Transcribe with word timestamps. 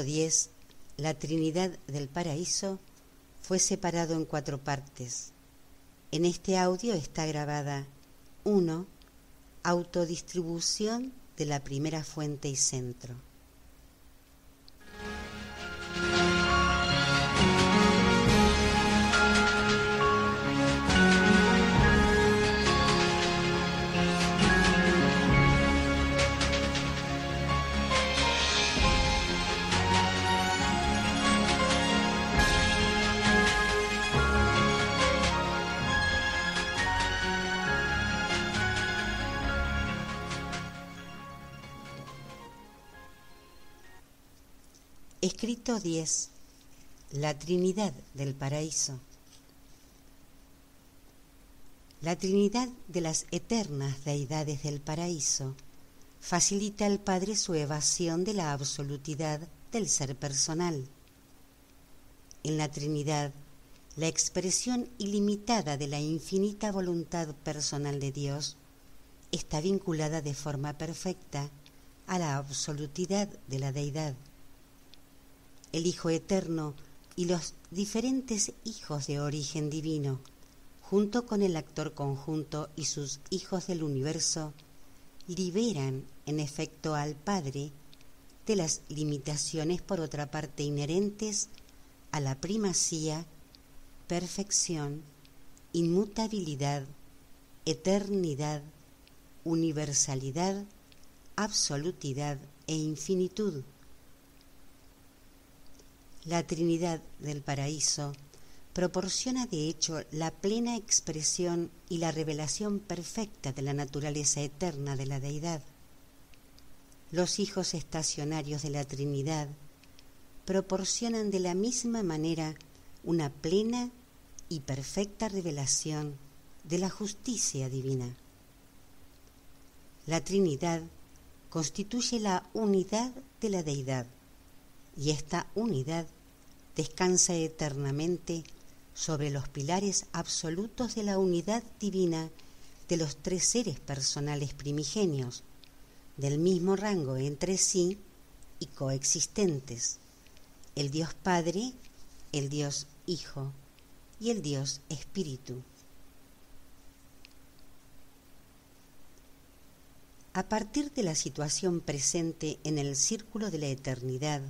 El 0.00 0.06
escrito 0.06 0.22
10, 0.22 0.50
la 0.96 1.14
Trinidad 1.18 1.78
del 1.86 2.08
Paraíso, 2.08 2.78
fue 3.42 3.58
separado 3.58 4.14
en 4.14 4.24
cuatro 4.24 4.56
partes. 4.56 5.32
En 6.10 6.24
este 6.24 6.56
audio 6.56 6.94
está 6.94 7.26
grabada 7.26 7.86
1. 8.44 8.86
Autodistribución 9.62 11.12
de 11.36 11.44
la 11.44 11.60
primera 11.62 12.02
fuente 12.02 12.48
y 12.48 12.56
centro. 12.56 13.14
Escrito 45.22 45.78
10. 45.78 46.30
La 47.10 47.38
Trinidad 47.38 47.92
del 48.14 48.34
Paraíso. 48.34 48.98
La 52.00 52.16
Trinidad 52.16 52.70
de 52.88 53.02
las 53.02 53.26
eternas 53.30 54.02
deidades 54.06 54.62
del 54.62 54.80
paraíso 54.80 55.56
facilita 56.22 56.86
al 56.86 57.00
Padre 57.00 57.36
su 57.36 57.52
evasión 57.52 58.24
de 58.24 58.32
la 58.32 58.54
absolutidad 58.54 59.46
del 59.72 59.90
ser 59.90 60.16
personal. 60.16 60.88
En 62.42 62.56
la 62.56 62.70
Trinidad, 62.70 63.34
la 63.96 64.08
expresión 64.08 64.88
ilimitada 64.96 65.76
de 65.76 65.88
la 65.88 66.00
infinita 66.00 66.72
voluntad 66.72 67.34
personal 67.44 68.00
de 68.00 68.10
Dios 68.10 68.56
está 69.32 69.60
vinculada 69.60 70.22
de 70.22 70.32
forma 70.32 70.78
perfecta 70.78 71.50
a 72.06 72.18
la 72.18 72.38
absolutidad 72.38 73.28
de 73.48 73.58
la 73.58 73.70
deidad 73.70 74.14
el 75.72 75.86
Hijo 75.86 76.10
Eterno 76.10 76.74
y 77.16 77.26
los 77.26 77.54
diferentes 77.70 78.52
hijos 78.64 79.06
de 79.06 79.20
origen 79.20 79.70
divino, 79.70 80.20
junto 80.80 81.26
con 81.26 81.42
el 81.42 81.56
actor 81.56 81.94
conjunto 81.94 82.70
y 82.76 82.86
sus 82.86 83.20
hijos 83.30 83.66
del 83.66 83.82
universo, 83.82 84.52
liberan 85.26 86.04
en 86.26 86.40
efecto 86.40 86.94
al 86.94 87.14
Padre 87.14 87.72
de 88.46 88.56
las 88.56 88.82
limitaciones 88.88 89.80
por 89.82 90.00
otra 90.00 90.30
parte 90.30 90.64
inherentes 90.64 91.48
a 92.10 92.18
la 92.18 92.40
primacía, 92.40 93.26
perfección, 94.08 95.02
inmutabilidad, 95.72 96.84
eternidad, 97.64 98.62
universalidad, 99.44 100.64
absolutidad 101.36 102.38
e 102.66 102.74
infinitud 102.74 103.62
la 106.30 106.46
Trinidad 106.46 107.02
del 107.18 107.42
Paraíso 107.42 108.12
proporciona 108.72 109.46
de 109.46 109.68
hecho 109.68 110.00
la 110.12 110.30
plena 110.30 110.76
expresión 110.76 111.72
y 111.88 111.98
la 111.98 112.12
revelación 112.12 112.78
perfecta 112.78 113.50
de 113.52 113.62
la 113.62 113.74
naturaleza 113.74 114.40
eterna 114.40 114.94
de 114.94 115.06
la 115.06 115.18
deidad. 115.18 115.60
Los 117.10 117.40
hijos 117.40 117.74
estacionarios 117.74 118.62
de 118.62 118.70
la 118.70 118.84
Trinidad 118.84 119.48
proporcionan 120.44 121.32
de 121.32 121.40
la 121.40 121.54
misma 121.54 122.04
manera 122.04 122.54
una 123.02 123.30
plena 123.30 123.90
y 124.48 124.60
perfecta 124.60 125.28
revelación 125.28 126.14
de 126.62 126.78
la 126.78 126.90
justicia 126.90 127.68
divina. 127.68 128.14
La 130.06 130.22
Trinidad 130.22 130.82
constituye 131.48 132.20
la 132.20 132.48
unidad 132.54 133.12
de 133.40 133.50
la 133.50 133.64
deidad 133.64 134.06
y 134.96 135.10
esta 135.10 135.48
unidad 135.56 136.06
descansa 136.76 137.34
eternamente 137.34 138.44
sobre 138.94 139.30
los 139.30 139.48
pilares 139.48 140.06
absolutos 140.12 140.94
de 140.94 141.04
la 141.04 141.18
unidad 141.18 141.62
divina 141.78 142.30
de 142.88 142.96
los 142.96 143.16
tres 143.16 143.44
seres 143.46 143.80
personales 143.80 144.52
primigenios, 144.52 145.42
del 146.16 146.38
mismo 146.38 146.76
rango 146.76 147.16
entre 147.16 147.56
sí 147.56 147.98
y 148.58 148.66
coexistentes, 148.66 149.98
el 150.74 150.90
Dios 150.90 151.14
Padre, 151.14 151.72
el 152.32 152.48
Dios 152.48 152.86
Hijo 153.06 153.52
y 154.20 154.30
el 154.30 154.42
Dios 154.42 154.80
Espíritu. 154.88 155.62
A 160.32 160.48
partir 160.48 160.92
de 160.92 161.02
la 161.02 161.14
situación 161.14 161.80
presente 161.80 162.58
en 162.62 162.78
el 162.78 162.94
círculo 162.94 163.50
de 163.50 163.58
la 163.58 163.66
eternidad, 163.66 164.42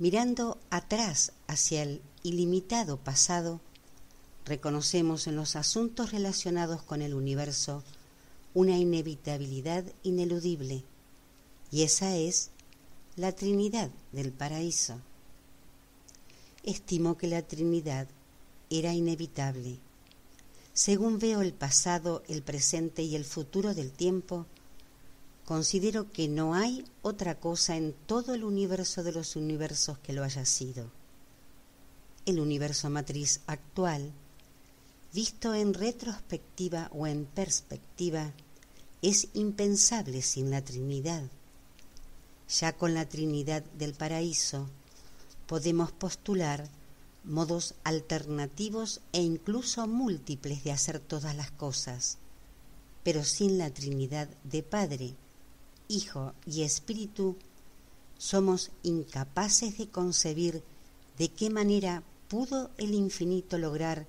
Mirando 0.00 0.56
atrás 0.70 1.32
hacia 1.46 1.82
el 1.82 2.00
ilimitado 2.22 2.96
pasado, 2.96 3.60
reconocemos 4.46 5.26
en 5.26 5.36
los 5.36 5.56
asuntos 5.56 6.10
relacionados 6.10 6.82
con 6.82 7.02
el 7.02 7.12
universo 7.12 7.84
una 8.54 8.78
inevitabilidad 8.78 9.84
ineludible, 10.02 10.84
y 11.70 11.82
esa 11.82 12.16
es 12.16 12.48
la 13.16 13.32
Trinidad 13.32 13.90
del 14.12 14.32
paraíso. 14.32 14.98
Estimo 16.62 17.18
que 17.18 17.26
la 17.26 17.42
Trinidad 17.42 18.08
era 18.70 18.94
inevitable. 18.94 19.80
Según 20.72 21.18
veo 21.18 21.42
el 21.42 21.52
pasado, 21.52 22.22
el 22.26 22.40
presente 22.40 23.02
y 23.02 23.16
el 23.16 23.26
futuro 23.26 23.74
del 23.74 23.92
tiempo, 23.92 24.46
Considero 25.50 26.12
que 26.12 26.28
no 26.28 26.54
hay 26.54 26.84
otra 27.02 27.40
cosa 27.40 27.76
en 27.76 27.92
todo 28.06 28.34
el 28.34 28.44
universo 28.44 29.02
de 29.02 29.10
los 29.10 29.34
universos 29.34 29.98
que 29.98 30.12
lo 30.12 30.22
haya 30.22 30.44
sido. 30.46 30.92
El 32.24 32.38
universo 32.38 32.88
matriz 32.88 33.40
actual, 33.48 34.12
visto 35.12 35.52
en 35.52 35.74
retrospectiva 35.74 36.88
o 36.94 37.08
en 37.08 37.24
perspectiva, 37.24 38.32
es 39.02 39.26
impensable 39.34 40.22
sin 40.22 40.52
la 40.52 40.62
Trinidad. 40.62 41.24
Ya 42.48 42.72
con 42.76 42.94
la 42.94 43.08
Trinidad 43.08 43.64
del 43.76 43.94
paraíso 43.94 44.68
podemos 45.48 45.90
postular 45.90 46.68
modos 47.24 47.74
alternativos 47.82 49.00
e 49.12 49.20
incluso 49.20 49.88
múltiples 49.88 50.62
de 50.62 50.70
hacer 50.70 51.00
todas 51.00 51.34
las 51.34 51.50
cosas, 51.50 52.18
pero 53.02 53.24
sin 53.24 53.58
la 53.58 53.70
Trinidad 53.70 54.28
de 54.44 54.62
Padre, 54.62 55.16
Hijo 55.90 56.34
y 56.46 56.62
Espíritu, 56.62 57.36
somos 58.16 58.70
incapaces 58.84 59.76
de 59.76 59.88
concebir 59.88 60.62
de 61.18 61.30
qué 61.30 61.50
manera 61.50 62.04
pudo 62.28 62.70
el 62.78 62.94
infinito 62.94 63.58
lograr 63.58 64.06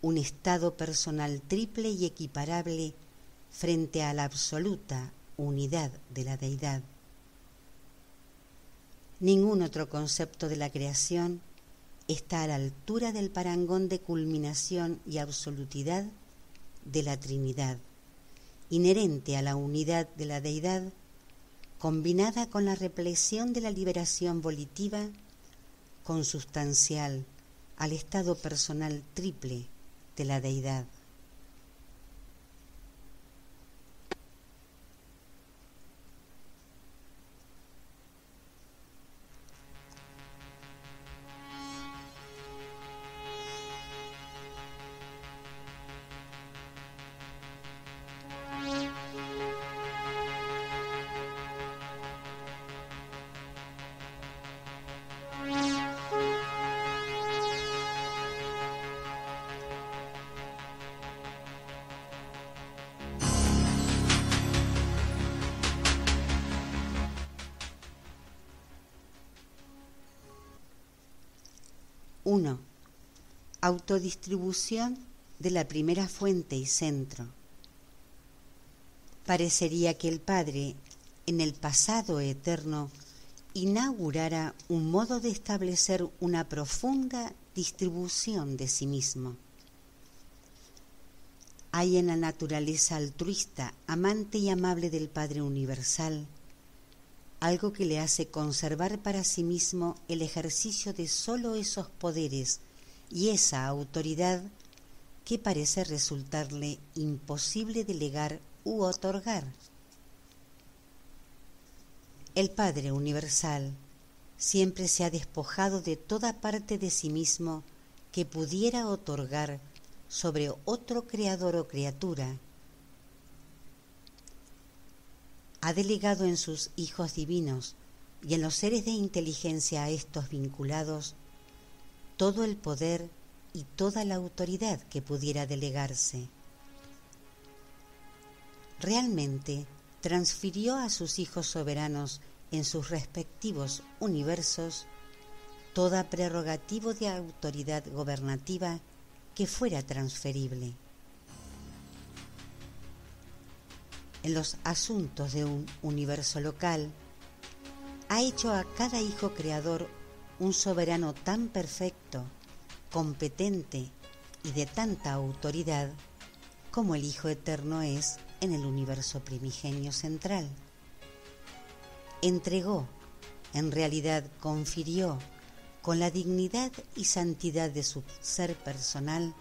un 0.00 0.16
estado 0.16 0.76
personal 0.76 1.42
triple 1.42 1.90
y 1.90 2.04
equiparable 2.04 2.94
frente 3.50 4.04
a 4.04 4.14
la 4.14 4.22
absoluta 4.22 5.12
unidad 5.36 5.90
de 6.14 6.22
la 6.22 6.36
deidad. 6.36 6.82
Ningún 9.18 9.62
otro 9.62 9.88
concepto 9.88 10.48
de 10.48 10.54
la 10.54 10.70
creación 10.70 11.40
está 12.06 12.44
a 12.44 12.46
la 12.46 12.54
altura 12.54 13.10
del 13.10 13.30
parangón 13.30 13.88
de 13.88 13.98
culminación 13.98 15.00
y 15.04 15.18
absolutidad 15.18 16.06
de 16.84 17.02
la 17.02 17.18
Trinidad, 17.18 17.76
inherente 18.70 19.36
a 19.36 19.42
la 19.42 19.56
unidad 19.56 20.08
de 20.14 20.24
la 20.24 20.40
deidad 20.40 20.92
combinada 21.78 22.50
con 22.50 22.64
la 22.64 22.74
represión 22.74 23.52
de 23.52 23.60
la 23.60 23.70
liberación 23.70 24.42
volitiva, 24.42 25.08
consustancial 26.02 27.24
al 27.76 27.92
estado 27.92 28.36
personal 28.36 29.04
triple 29.14 29.68
de 30.16 30.24
la 30.24 30.40
deidad. 30.40 30.86
Autodistribución 73.68 74.96
de 75.38 75.50
la 75.50 75.68
primera 75.68 76.08
fuente 76.08 76.56
y 76.56 76.64
centro. 76.64 77.26
Parecería 79.26 79.92
que 79.98 80.08
el 80.08 80.20
Padre, 80.20 80.74
en 81.26 81.42
el 81.42 81.52
pasado 81.52 82.18
eterno, 82.18 82.90
inaugurara 83.52 84.54
un 84.70 84.90
modo 84.90 85.20
de 85.20 85.28
establecer 85.28 86.08
una 86.18 86.48
profunda 86.48 87.34
distribución 87.54 88.56
de 88.56 88.68
sí 88.68 88.86
mismo. 88.86 89.36
Hay 91.70 91.98
en 91.98 92.06
la 92.06 92.16
naturaleza 92.16 92.96
altruista, 92.96 93.74
amante 93.86 94.38
y 94.38 94.48
amable 94.48 94.88
del 94.88 95.10
Padre 95.10 95.42
Universal, 95.42 96.26
algo 97.40 97.74
que 97.74 97.84
le 97.84 98.00
hace 98.00 98.28
conservar 98.28 98.98
para 99.00 99.24
sí 99.24 99.44
mismo 99.44 99.94
el 100.08 100.22
ejercicio 100.22 100.94
de 100.94 101.06
sólo 101.06 101.54
esos 101.54 101.90
poderes 101.90 102.62
y 103.10 103.30
esa 103.30 103.66
autoridad 103.66 104.42
que 105.24 105.38
parece 105.38 105.84
resultarle 105.84 106.78
imposible 106.94 107.84
delegar 107.84 108.40
u 108.64 108.82
otorgar. 108.82 109.44
El 112.34 112.50
Padre 112.50 112.92
Universal 112.92 113.74
siempre 114.36 114.88
se 114.88 115.04
ha 115.04 115.10
despojado 115.10 115.80
de 115.80 115.96
toda 115.96 116.40
parte 116.40 116.78
de 116.78 116.90
sí 116.90 117.10
mismo 117.10 117.62
que 118.12 118.24
pudiera 118.24 118.86
otorgar 118.86 119.60
sobre 120.08 120.52
otro 120.64 121.06
creador 121.06 121.56
o 121.56 121.68
criatura 121.68 122.38
ha 125.60 125.72
delegado 125.72 126.24
en 126.24 126.36
sus 126.36 126.70
hijos 126.76 127.14
divinos 127.14 127.74
y 128.26 128.34
en 128.34 128.42
los 128.42 128.54
seres 128.54 128.84
de 128.84 128.92
inteligencia 128.92 129.84
a 129.84 129.90
estos 129.90 130.28
vinculados 130.28 131.14
todo 132.18 132.44
el 132.44 132.58
poder 132.58 133.08
y 133.54 133.64
toda 133.64 134.04
la 134.04 134.16
autoridad 134.16 134.78
que 134.82 135.00
pudiera 135.00 135.46
delegarse. 135.46 136.28
Realmente 138.78 139.64
transfirió 140.02 140.76
a 140.76 140.90
sus 140.90 141.18
hijos 141.18 141.46
soberanos 141.46 142.20
en 142.50 142.66
sus 142.66 142.90
respectivos 142.90 143.82
universos 143.98 144.86
toda 145.72 146.10
prerrogativa 146.10 146.92
de 146.92 147.08
autoridad 147.08 147.82
gobernativa 147.90 148.80
que 149.34 149.46
fuera 149.46 149.82
transferible. 149.82 150.74
en 154.22 154.34
los 154.34 154.56
asuntos 154.64 155.32
de 155.32 155.44
un 155.44 155.66
universo 155.82 156.40
local, 156.40 156.90
ha 158.08 158.20
hecho 158.20 158.52
a 158.52 158.64
cada 158.76 159.00
hijo 159.00 159.32
creador 159.34 159.88
un 160.38 160.52
soberano 160.52 161.14
tan 161.14 161.48
perfecto, 161.48 162.24
competente 162.92 163.90
y 164.44 164.52
de 164.52 164.66
tanta 164.66 165.12
autoridad 165.12 165.90
como 166.70 166.94
el 166.94 167.04
Hijo 167.04 167.28
Eterno 167.28 167.82
es 167.82 168.18
en 168.40 168.52
el 168.52 168.64
universo 168.64 169.20
primigenio 169.20 169.92
central. 169.92 170.48
Entregó, 172.22 172.86
en 173.54 173.72
realidad 173.72 174.24
confirió, 174.40 175.18
con 175.82 175.98
la 175.98 176.10
dignidad 176.10 176.72
y 176.96 177.04
santidad 177.04 177.70
de 177.70 177.82
su 177.82 178.02
ser 178.20 178.54
personal, 178.56 179.34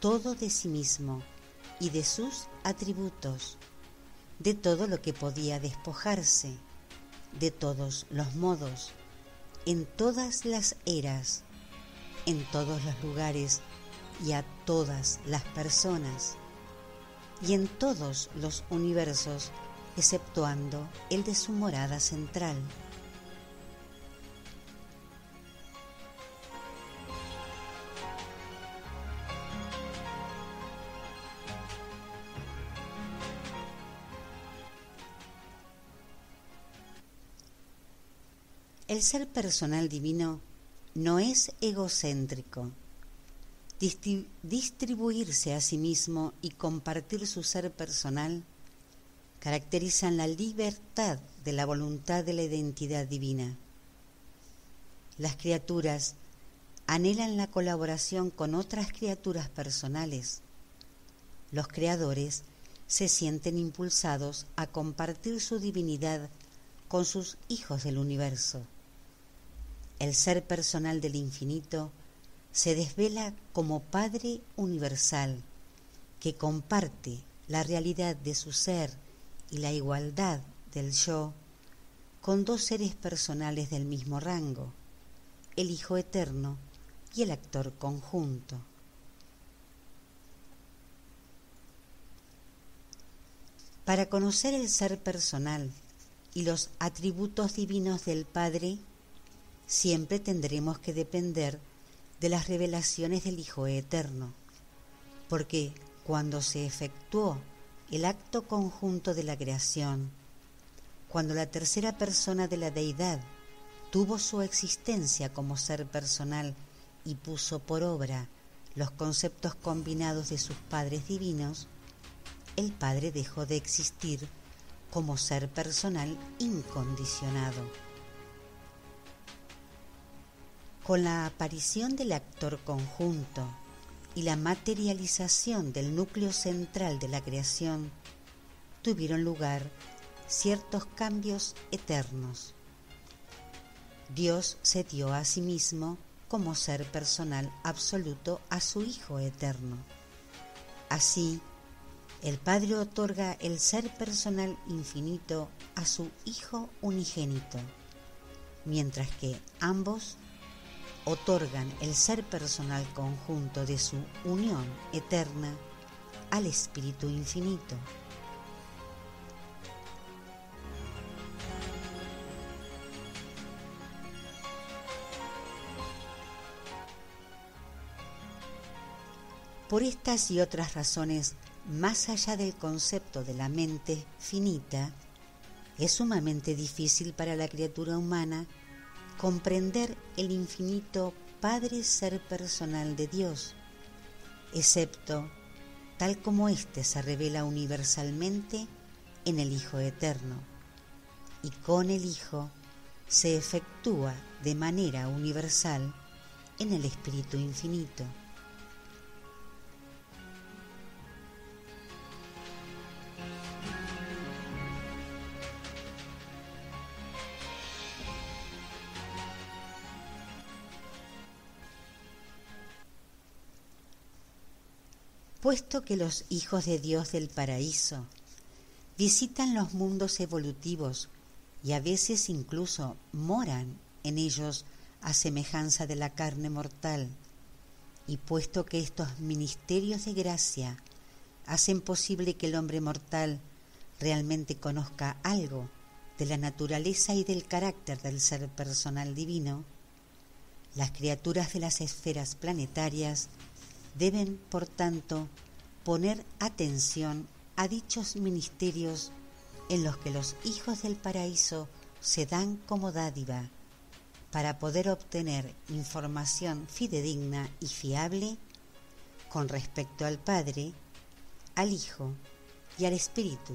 todo 0.00 0.34
de 0.34 0.50
sí 0.50 0.68
mismo 0.68 1.22
y 1.78 1.90
de 1.90 2.04
sus 2.04 2.48
atributos 2.64 3.58
de 4.42 4.54
todo 4.54 4.88
lo 4.88 5.00
que 5.00 5.12
podía 5.12 5.60
despojarse, 5.60 6.56
de 7.38 7.50
todos 7.52 8.06
los 8.10 8.34
modos, 8.34 8.92
en 9.66 9.86
todas 9.86 10.44
las 10.44 10.76
eras, 10.86 11.44
en 12.26 12.44
todos 12.50 12.84
los 12.84 13.02
lugares 13.02 13.60
y 14.24 14.32
a 14.32 14.44
todas 14.64 15.20
las 15.26 15.42
personas, 15.42 16.36
y 17.46 17.54
en 17.54 17.68
todos 17.68 18.30
los 18.36 18.64
universos, 18.70 19.50
exceptuando 19.96 20.88
el 21.10 21.24
de 21.24 21.34
su 21.34 21.52
morada 21.52 22.00
central. 22.00 22.56
El 38.92 39.02
ser 39.02 39.26
personal 39.26 39.88
divino 39.88 40.42
no 40.94 41.18
es 41.18 41.52
egocéntrico. 41.62 42.72
distribuirse 44.42 45.54
a 45.54 45.62
sí 45.62 45.78
mismo 45.78 46.34
y 46.42 46.50
compartir 46.50 47.26
su 47.26 47.42
ser 47.42 47.72
personal 47.72 48.44
caracterizan 49.40 50.18
la 50.18 50.26
libertad 50.26 51.18
de 51.42 51.52
la 51.54 51.64
voluntad 51.64 52.22
de 52.22 52.34
la 52.34 52.42
identidad 52.42 53.06
divina. 53.06 53.56
Las 55.16 55.36
criaturas 55.36 56.16
anhelan 56.86 57.38
la 57.38 57.46
colaboración 57.46 58.28
con 58.28 58.54
otras 58.54 58.92
criaturas 58.92 59.48
personales. 59.48 60.42
Los 61.50 61.66
creadores 61.66 62.42
se 62.88 63.08
sienten 63.08 63.56
impulsados 63.56 64.44
a 64.54 64.66
compartir 64.66 65.40
su 65.40 65.60
divinidad 65.60 66.28
con 66.88 67.06
sus 67.06 67.38
hijos 67.48 67.84
del 67.84 67.96
universo 67.96 68.66
el 70.02 70.16
ser 70.16 70.44
personal 70.44 71.00
del 71.00 71.14
infinito 71.14 71.92
se 72.50 72.74
desvela 72.74 73.36
como 73.52 73.84
Padre 73.84 74.40
universal 74.56 75.44
que 76.18 76.34
comparte 76.34 77.22
la 77.46 77.62
realidad 77.62 78.16
de 78.16 78.34
su 78.34 78.50
ser 78.50 78.98
y 79.48 79.58
la 79.58 79.70
igualdad 79.70 80.40
del 80.72 80.90
yo 80.90 81.34
con 82.20 82.44
dos 82.44 82.64
seres 82.64 82.96
personales 82.96 83.70
del 83.70 83.84
mismo 83.84 84.18
rango, 84.18 84.72
el 85.54 85.70
Hijo 85.70 85.96
Eterno 85.96 86.58
y 87.14 87.22
el 87.22 87.30
actor 87.30 87.72
conjunto. 87.78 88.60
Para 93.84 94.06
conocer 94.06 94.52
el 94.52 94.68
ser 94.68 95.00
personal 95.00 95.70
y 96.34 96.42
los 96.42 96.70
atributos 96.80 97.54
divinos 97.54 98.04
del 98.04 98.24
Padre, 98.24 98.78
siempre 99.66 100.18
tendremos 100.20 100.78
que 100.78 100.92
depender 100.92 101.58
de 102.20 102.28
las 102.28 102.48
revelaciones 102.48 103.24
del 103.24 103.38
Hijo 103.38 103.66
Eterno, 103.66 104.32
porque 105.28 105.72
cuando 106.04 106.42
se 106.42 106.66
efectuó 106.66 107.38
el 107.90 108.04
acto 108.04 108.46
conjunto 108.46 109.14
de 109.14 109.24
la 109.24 109.36
creación, 109.36 110.10
cuando 111.08 111.34
la 111.34 111.46
tercera 111.46 111.98
persona 111.98 112.48
de 112.48 112.56
la 112.56 112.70
deidad 112.70 113.20
tuvo 113.90 114.18
su 114.18 114.40
existencia 114.40 115.32
como 115.32 115.56
ser 115.56 115.86
personal 115.86 116.54
y 117.04 117.14
puso 117.16 117.58
por 117.58 117.82
obra 117.82 118.28
los 118.74 118.90
conceptos 118.90 119.54
combinados 119.54 120.30
de 120.30 120.38
sus 120.38 120.56
padres 120.70 121.06
divinos, 121.06 121.68
el 122.56 122.72
Padre 122.72 123.12
dejó 123.12 123.46
de 123.46 123.56
existir 123.56 124.28
como 124.90 125.16
ser 125.16 125.48
personal 125.48 126.18
incondicionado. 126.38 127.91
Con 130.84 131.04
la 131.04 131.26
aparición 131.26 131.94
del 131.94 132.10
actor 132.10 132.58
conjunto 132.64 133.46
y 134.16 134.22
la 134.22 134.34
materialización 134.34 135.72
del 135.72 135.94
núcleo 135.94 136.32
central 136.32 136.98
de 136.98 137.06
la 137.06 137.20
creación, 137.20 137.92
tuvieron 138.82 139.22
lugar 139.22 139.62
ciertos 140.26 140.86
cambios 140.86 141.54
eternos. 141.70 142.54
Dios 144.12 144.58
se 144.62 144.82
dio 144.82 145.12
a 145.12 145.24
sí 145.24 145.40
mismo 145.40 145.98
como 146.26 146.56
ser 146.56 146.84
personal 146.90 147.52
absoluto 147.62 148.40
a 148.50 148.60
su 148.60 148.82
Hijo 148.82 149.20
eterno. 149.20 149.76
Así, 150.88 151.40
el 152.22 152.38
Padre 152.38 152.74
otorga 152.74 153.34
el 153.34 153.60
ser 153.60 153.88
personal 153.96 154.58
infinito 154.68 155.48
a 155.76 155.86
su 155.86 156.10
Hijo 156.24 156.68
unigénito, 156.80 157.58
mientras 158.64 159.08
que 159.12 159.40
ambos 159.60 160.16
otorgan 161.04 161.72
el 161.80 161.94
ser 161.94 162.24
personal 162.24 162.86
conjunto 162.94 163.66
de 163.66 163.78
su 163.78 163.96
unión 164.24 164.64
eterna 164.92 165.54
al 166.30 166.46
Espíritu 166.46 167.08
infinito. 167.08 167.76
Por 179.68 179.82
estas 179.82 180.30
y 180.30 180.38
otras 180.38 180.74
razones, 180.74 181.34
más 181.66 182.10
allá 182.10 182.36
del 182.36 182.54
concepto 182.54 183.24
de 183.24 183.32
la 183.32 183.48
mente 183.48 184.04
finita, 184.18 184.92
es 185.78 185.92
sumamente 185.92 186.54
difícil 186.54 187.14
para 187.14 187.36
la 187.36 187.48
criatura 187.48 187.96
humana 187.96 188.46
comprender 189.22 189.96
el 190.16 190.32
infinito 190.32 191.14
Padre 191.40 191.84
Ser 191.84 192.20
Personal 192.26 192.96
de 192.96 193.06
Dios, 193.06 193.54
excepto 194.52 195.30
tal 195.96 196.18
como 196.18 196.48
éste 196.48 196.82
se 196.82 197.00
revela 197.02 197.44
universalmente 197.44 198.66
en 199.24 199.38
el 199.38 199.52
Hijo 199.52 199.78
Eterno, 199.78 200.34
y 201.44 201.50
con 201.50 201.90
el 201.90 202.04
Hijo 202.04 202.50
se 203.06 203.36
efectúa 203.36 204.12
de 204.42 204.56
manera 204.56 205.06
universal 205.06 205.94
en 206.58 206.72
el 206.72 206.84
Espíritu 206.84 207.36
Infinito. 207.36 208.02
Puesto 225.42 225.84
que 225.84 225.96
los 225.96 226.24
hijos 226.28 226.66
de 226.66 226.78
Dios 226.78 227.10
del 227.10 227.28
paraíso 227.28 228.06
visitan 228.96 229.54
los 229.54 229.74
mundos 229.74 230.20
evolutivos 230.20 231.08
y 231.64 231.72
a 231.72 231.80
veces 231.80 232.28
incluso 232.28 232.96
moran 233.10 233.76
en 234.04 234.18
ellos 234.18 234.64
a 235.00 235.12
semejanza 235.12 235.88
de 235.88 235.96
la 235.96 236.10
carne 236.10 236.48
mortal, 236.48 237.08
y 238.06 238.18
puesto 238.18 238.64
que 238.64 238.78
estos 238.78 239.18
ministerios 239.18 240.04
de 240.04 240.12
gracia 240.12 240.80
hacen 241.46 241.80
posible 241.80 242.34
que 242.34 242.46
el 242.46 242.54
hombre 242.54 242.80
mortal 242.80 243.40
realmente 243.98 244.58
conozca 244.58 245.16
algo 245.24 245.68
de 246.18 246.26
la 246.26 246.36
naturaleza 246.36 247.14
y 247.14 247.24
del 247.24 247.48
carácter 247.48 248.00
del 248.00 248.20
ser 248.20 248.48
personal 248.48 249.16
divino, 249.16 249.64
las 250.76 250.92
criaturas 250.92 251.52
de 251.52 251.58
las 251.58 251.80
esferas 251.80 252.36
planetarias 252.36 253.28
deben, 253.94 254.38
por 254.50 254.66
tanto, 254.66 255.28
poner 255.84 256.24
atención 256.38 257.28
a 257.56 257.68
dichos 257.68 258.16
ministerios 258.16 259.12
en 259.68 259.84
los 259.84 259.96
que 259.98 260.10
los 260.10 260.36
hijos 260.44 260.82
del 260.82 260.96
paraíso 260.96 261.68
se 262.00 262.26
dan 262.26 262.56
como 262.66 262.92
dádiva 262.92 263.48
para 264.30 264.58
poder 264.58 264.88
obtener 264.88 265.54
información 265.68 266.66
fidedigna 266.68 267.48
y 267.60 267.66
fiable 267.66 268.38
con 269.28 269.48
respecto 269.48 270.04
al 270.04 270.18
Padre, 270.18 270.72
al 271.54 271.72
Hijo 271.72 272.12
y 272.78 272.86
al 272.86 272.94
Espíritu. 272.94 273.54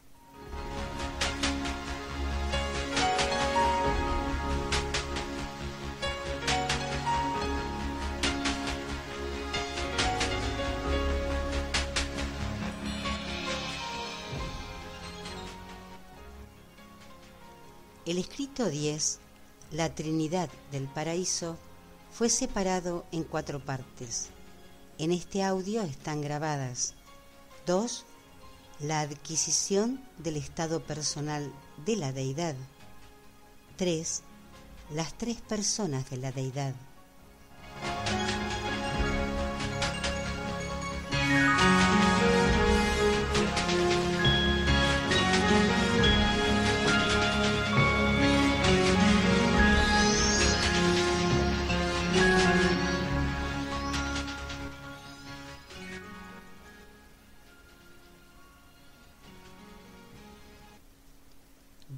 El 18.11 18.17
escrito 18.17 18.69
10, 18.69 19.19
la 19.71 19.95
Trinidad 19.95 20.49
del 20.73 20.89
Paraíso, 20.89 21.55
fue 22.11 22.27
separado 22.27 23.05
en 23.13 23.23
cuatro 23.23 23.63
partes. 23.63 24.27
En 24.97 25.13
este 25.13 25.43
audio 25.43 25.81
están 25.83 26.21
grabadas 26.21 26.93
2. 27.67 28.05
La 28.81 28.99
adquisición 28.99 30.03
del 30.17 30.35
estado 30.35 30.83
personal 30.83 31.53
de 31.85 31.95
la 31.95 32.11
deidad. 32.11 32.55
3. 33.77 34.23
Las 34.93 35.17
tres 35.17 35.39
personas 35.39 36.09
de 36.09 36.17
la 36.17 36.33
deidad. 36.33 36.75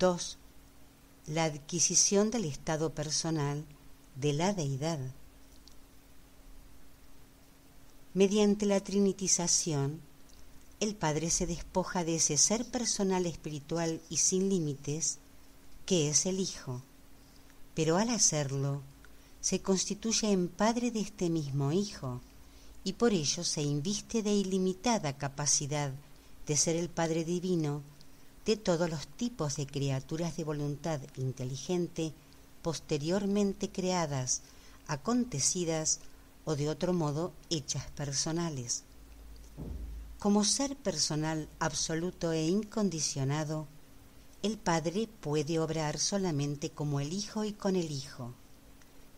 2. 0.04 0.38
La 1.28 1.46
adquisición 1.46 2.30
del 2.30 2.44
estado 2.44 2.94
personal 2.94 3.64
de 4.18 4.34
la 4.34 4.52
deidad. 4.52 5.00
Mediante 8.14 8.66
la 8.66 8.82
trinitización, 8.82 10.02
el 10.82 10.94
Padre 10.94 11.30
se 11.30 11.48
despoja 11.48 12.04
de 12.04 12.18
ese 12.18 12.36
ser 12.36 12.66
personal 12.66 13.26
espiritual 13.26 14.02
y 14.10 14.18
sin 14.18 14.50
límites 14.50 15.20
que 15.86 16.10
es 16.10 16.26
el 16.26 16.42
Hijo, 16.42 16.82
pero 17.74 17.96
al 17.96 18.10
hacerlo 18.10 18.82
se 19.40 19.62
constituye 19.62 20.34
en 20.34 20.50
Padre 20.50 20.92
de 20.92 21.00
este 21.00 21.30
mismo 21.30 21.72
Hijo 21.72 22.20
y 22.84 22.92
por 22.92 23.14
ello 23.14 23.46
se 23.46 23.62
inviste 23.62 24.22
de 24.22 24.34
ilimitada 24.34 25.18
capacidad 25.18 25.94
de 26.46 26.58
ser 26.58 26.76
el 26.76 26.90
Padre 26.90 27.24
Divino 27.24 27.84
de 28.46 28.58
todos 28.58 28.90
los 28.90 29.08
tipos 29.08 29.56
de 29.56 29.66
criaturas 29.66 30.36
de 30.36 30.44
voluntad 30.44 31.00
inteligente 31.16 32.14
posteriormente 32.62 33.70
creadas, 33.70 34.42
acontecidas 34.88 36.00
o 36.46 36.56
de 36.56 36.70
otro 36.70 36.94
modo 36.94 37.34
hechas 37.50 37.90
personales. 37.92 38.84
Como 40.20 40.44
ser 40.44 40.76
personal 40.78 41.50
absoluto 41.60 42.32
e 42.32 42.46
incondicionado, 42.48 43.68
el 44.42 44.58
Padre 44.58 45.08
puede 45.22 45.60
obrar 45.60 46.00
solamente 46.00 46.70
como 46.70 47.00
el 47.00 47.14
Hijo 47.14 47.44
y 47.44 47.54
con 47.54 47.76
el 47.76 47.92
Hijo, 47.92 48.34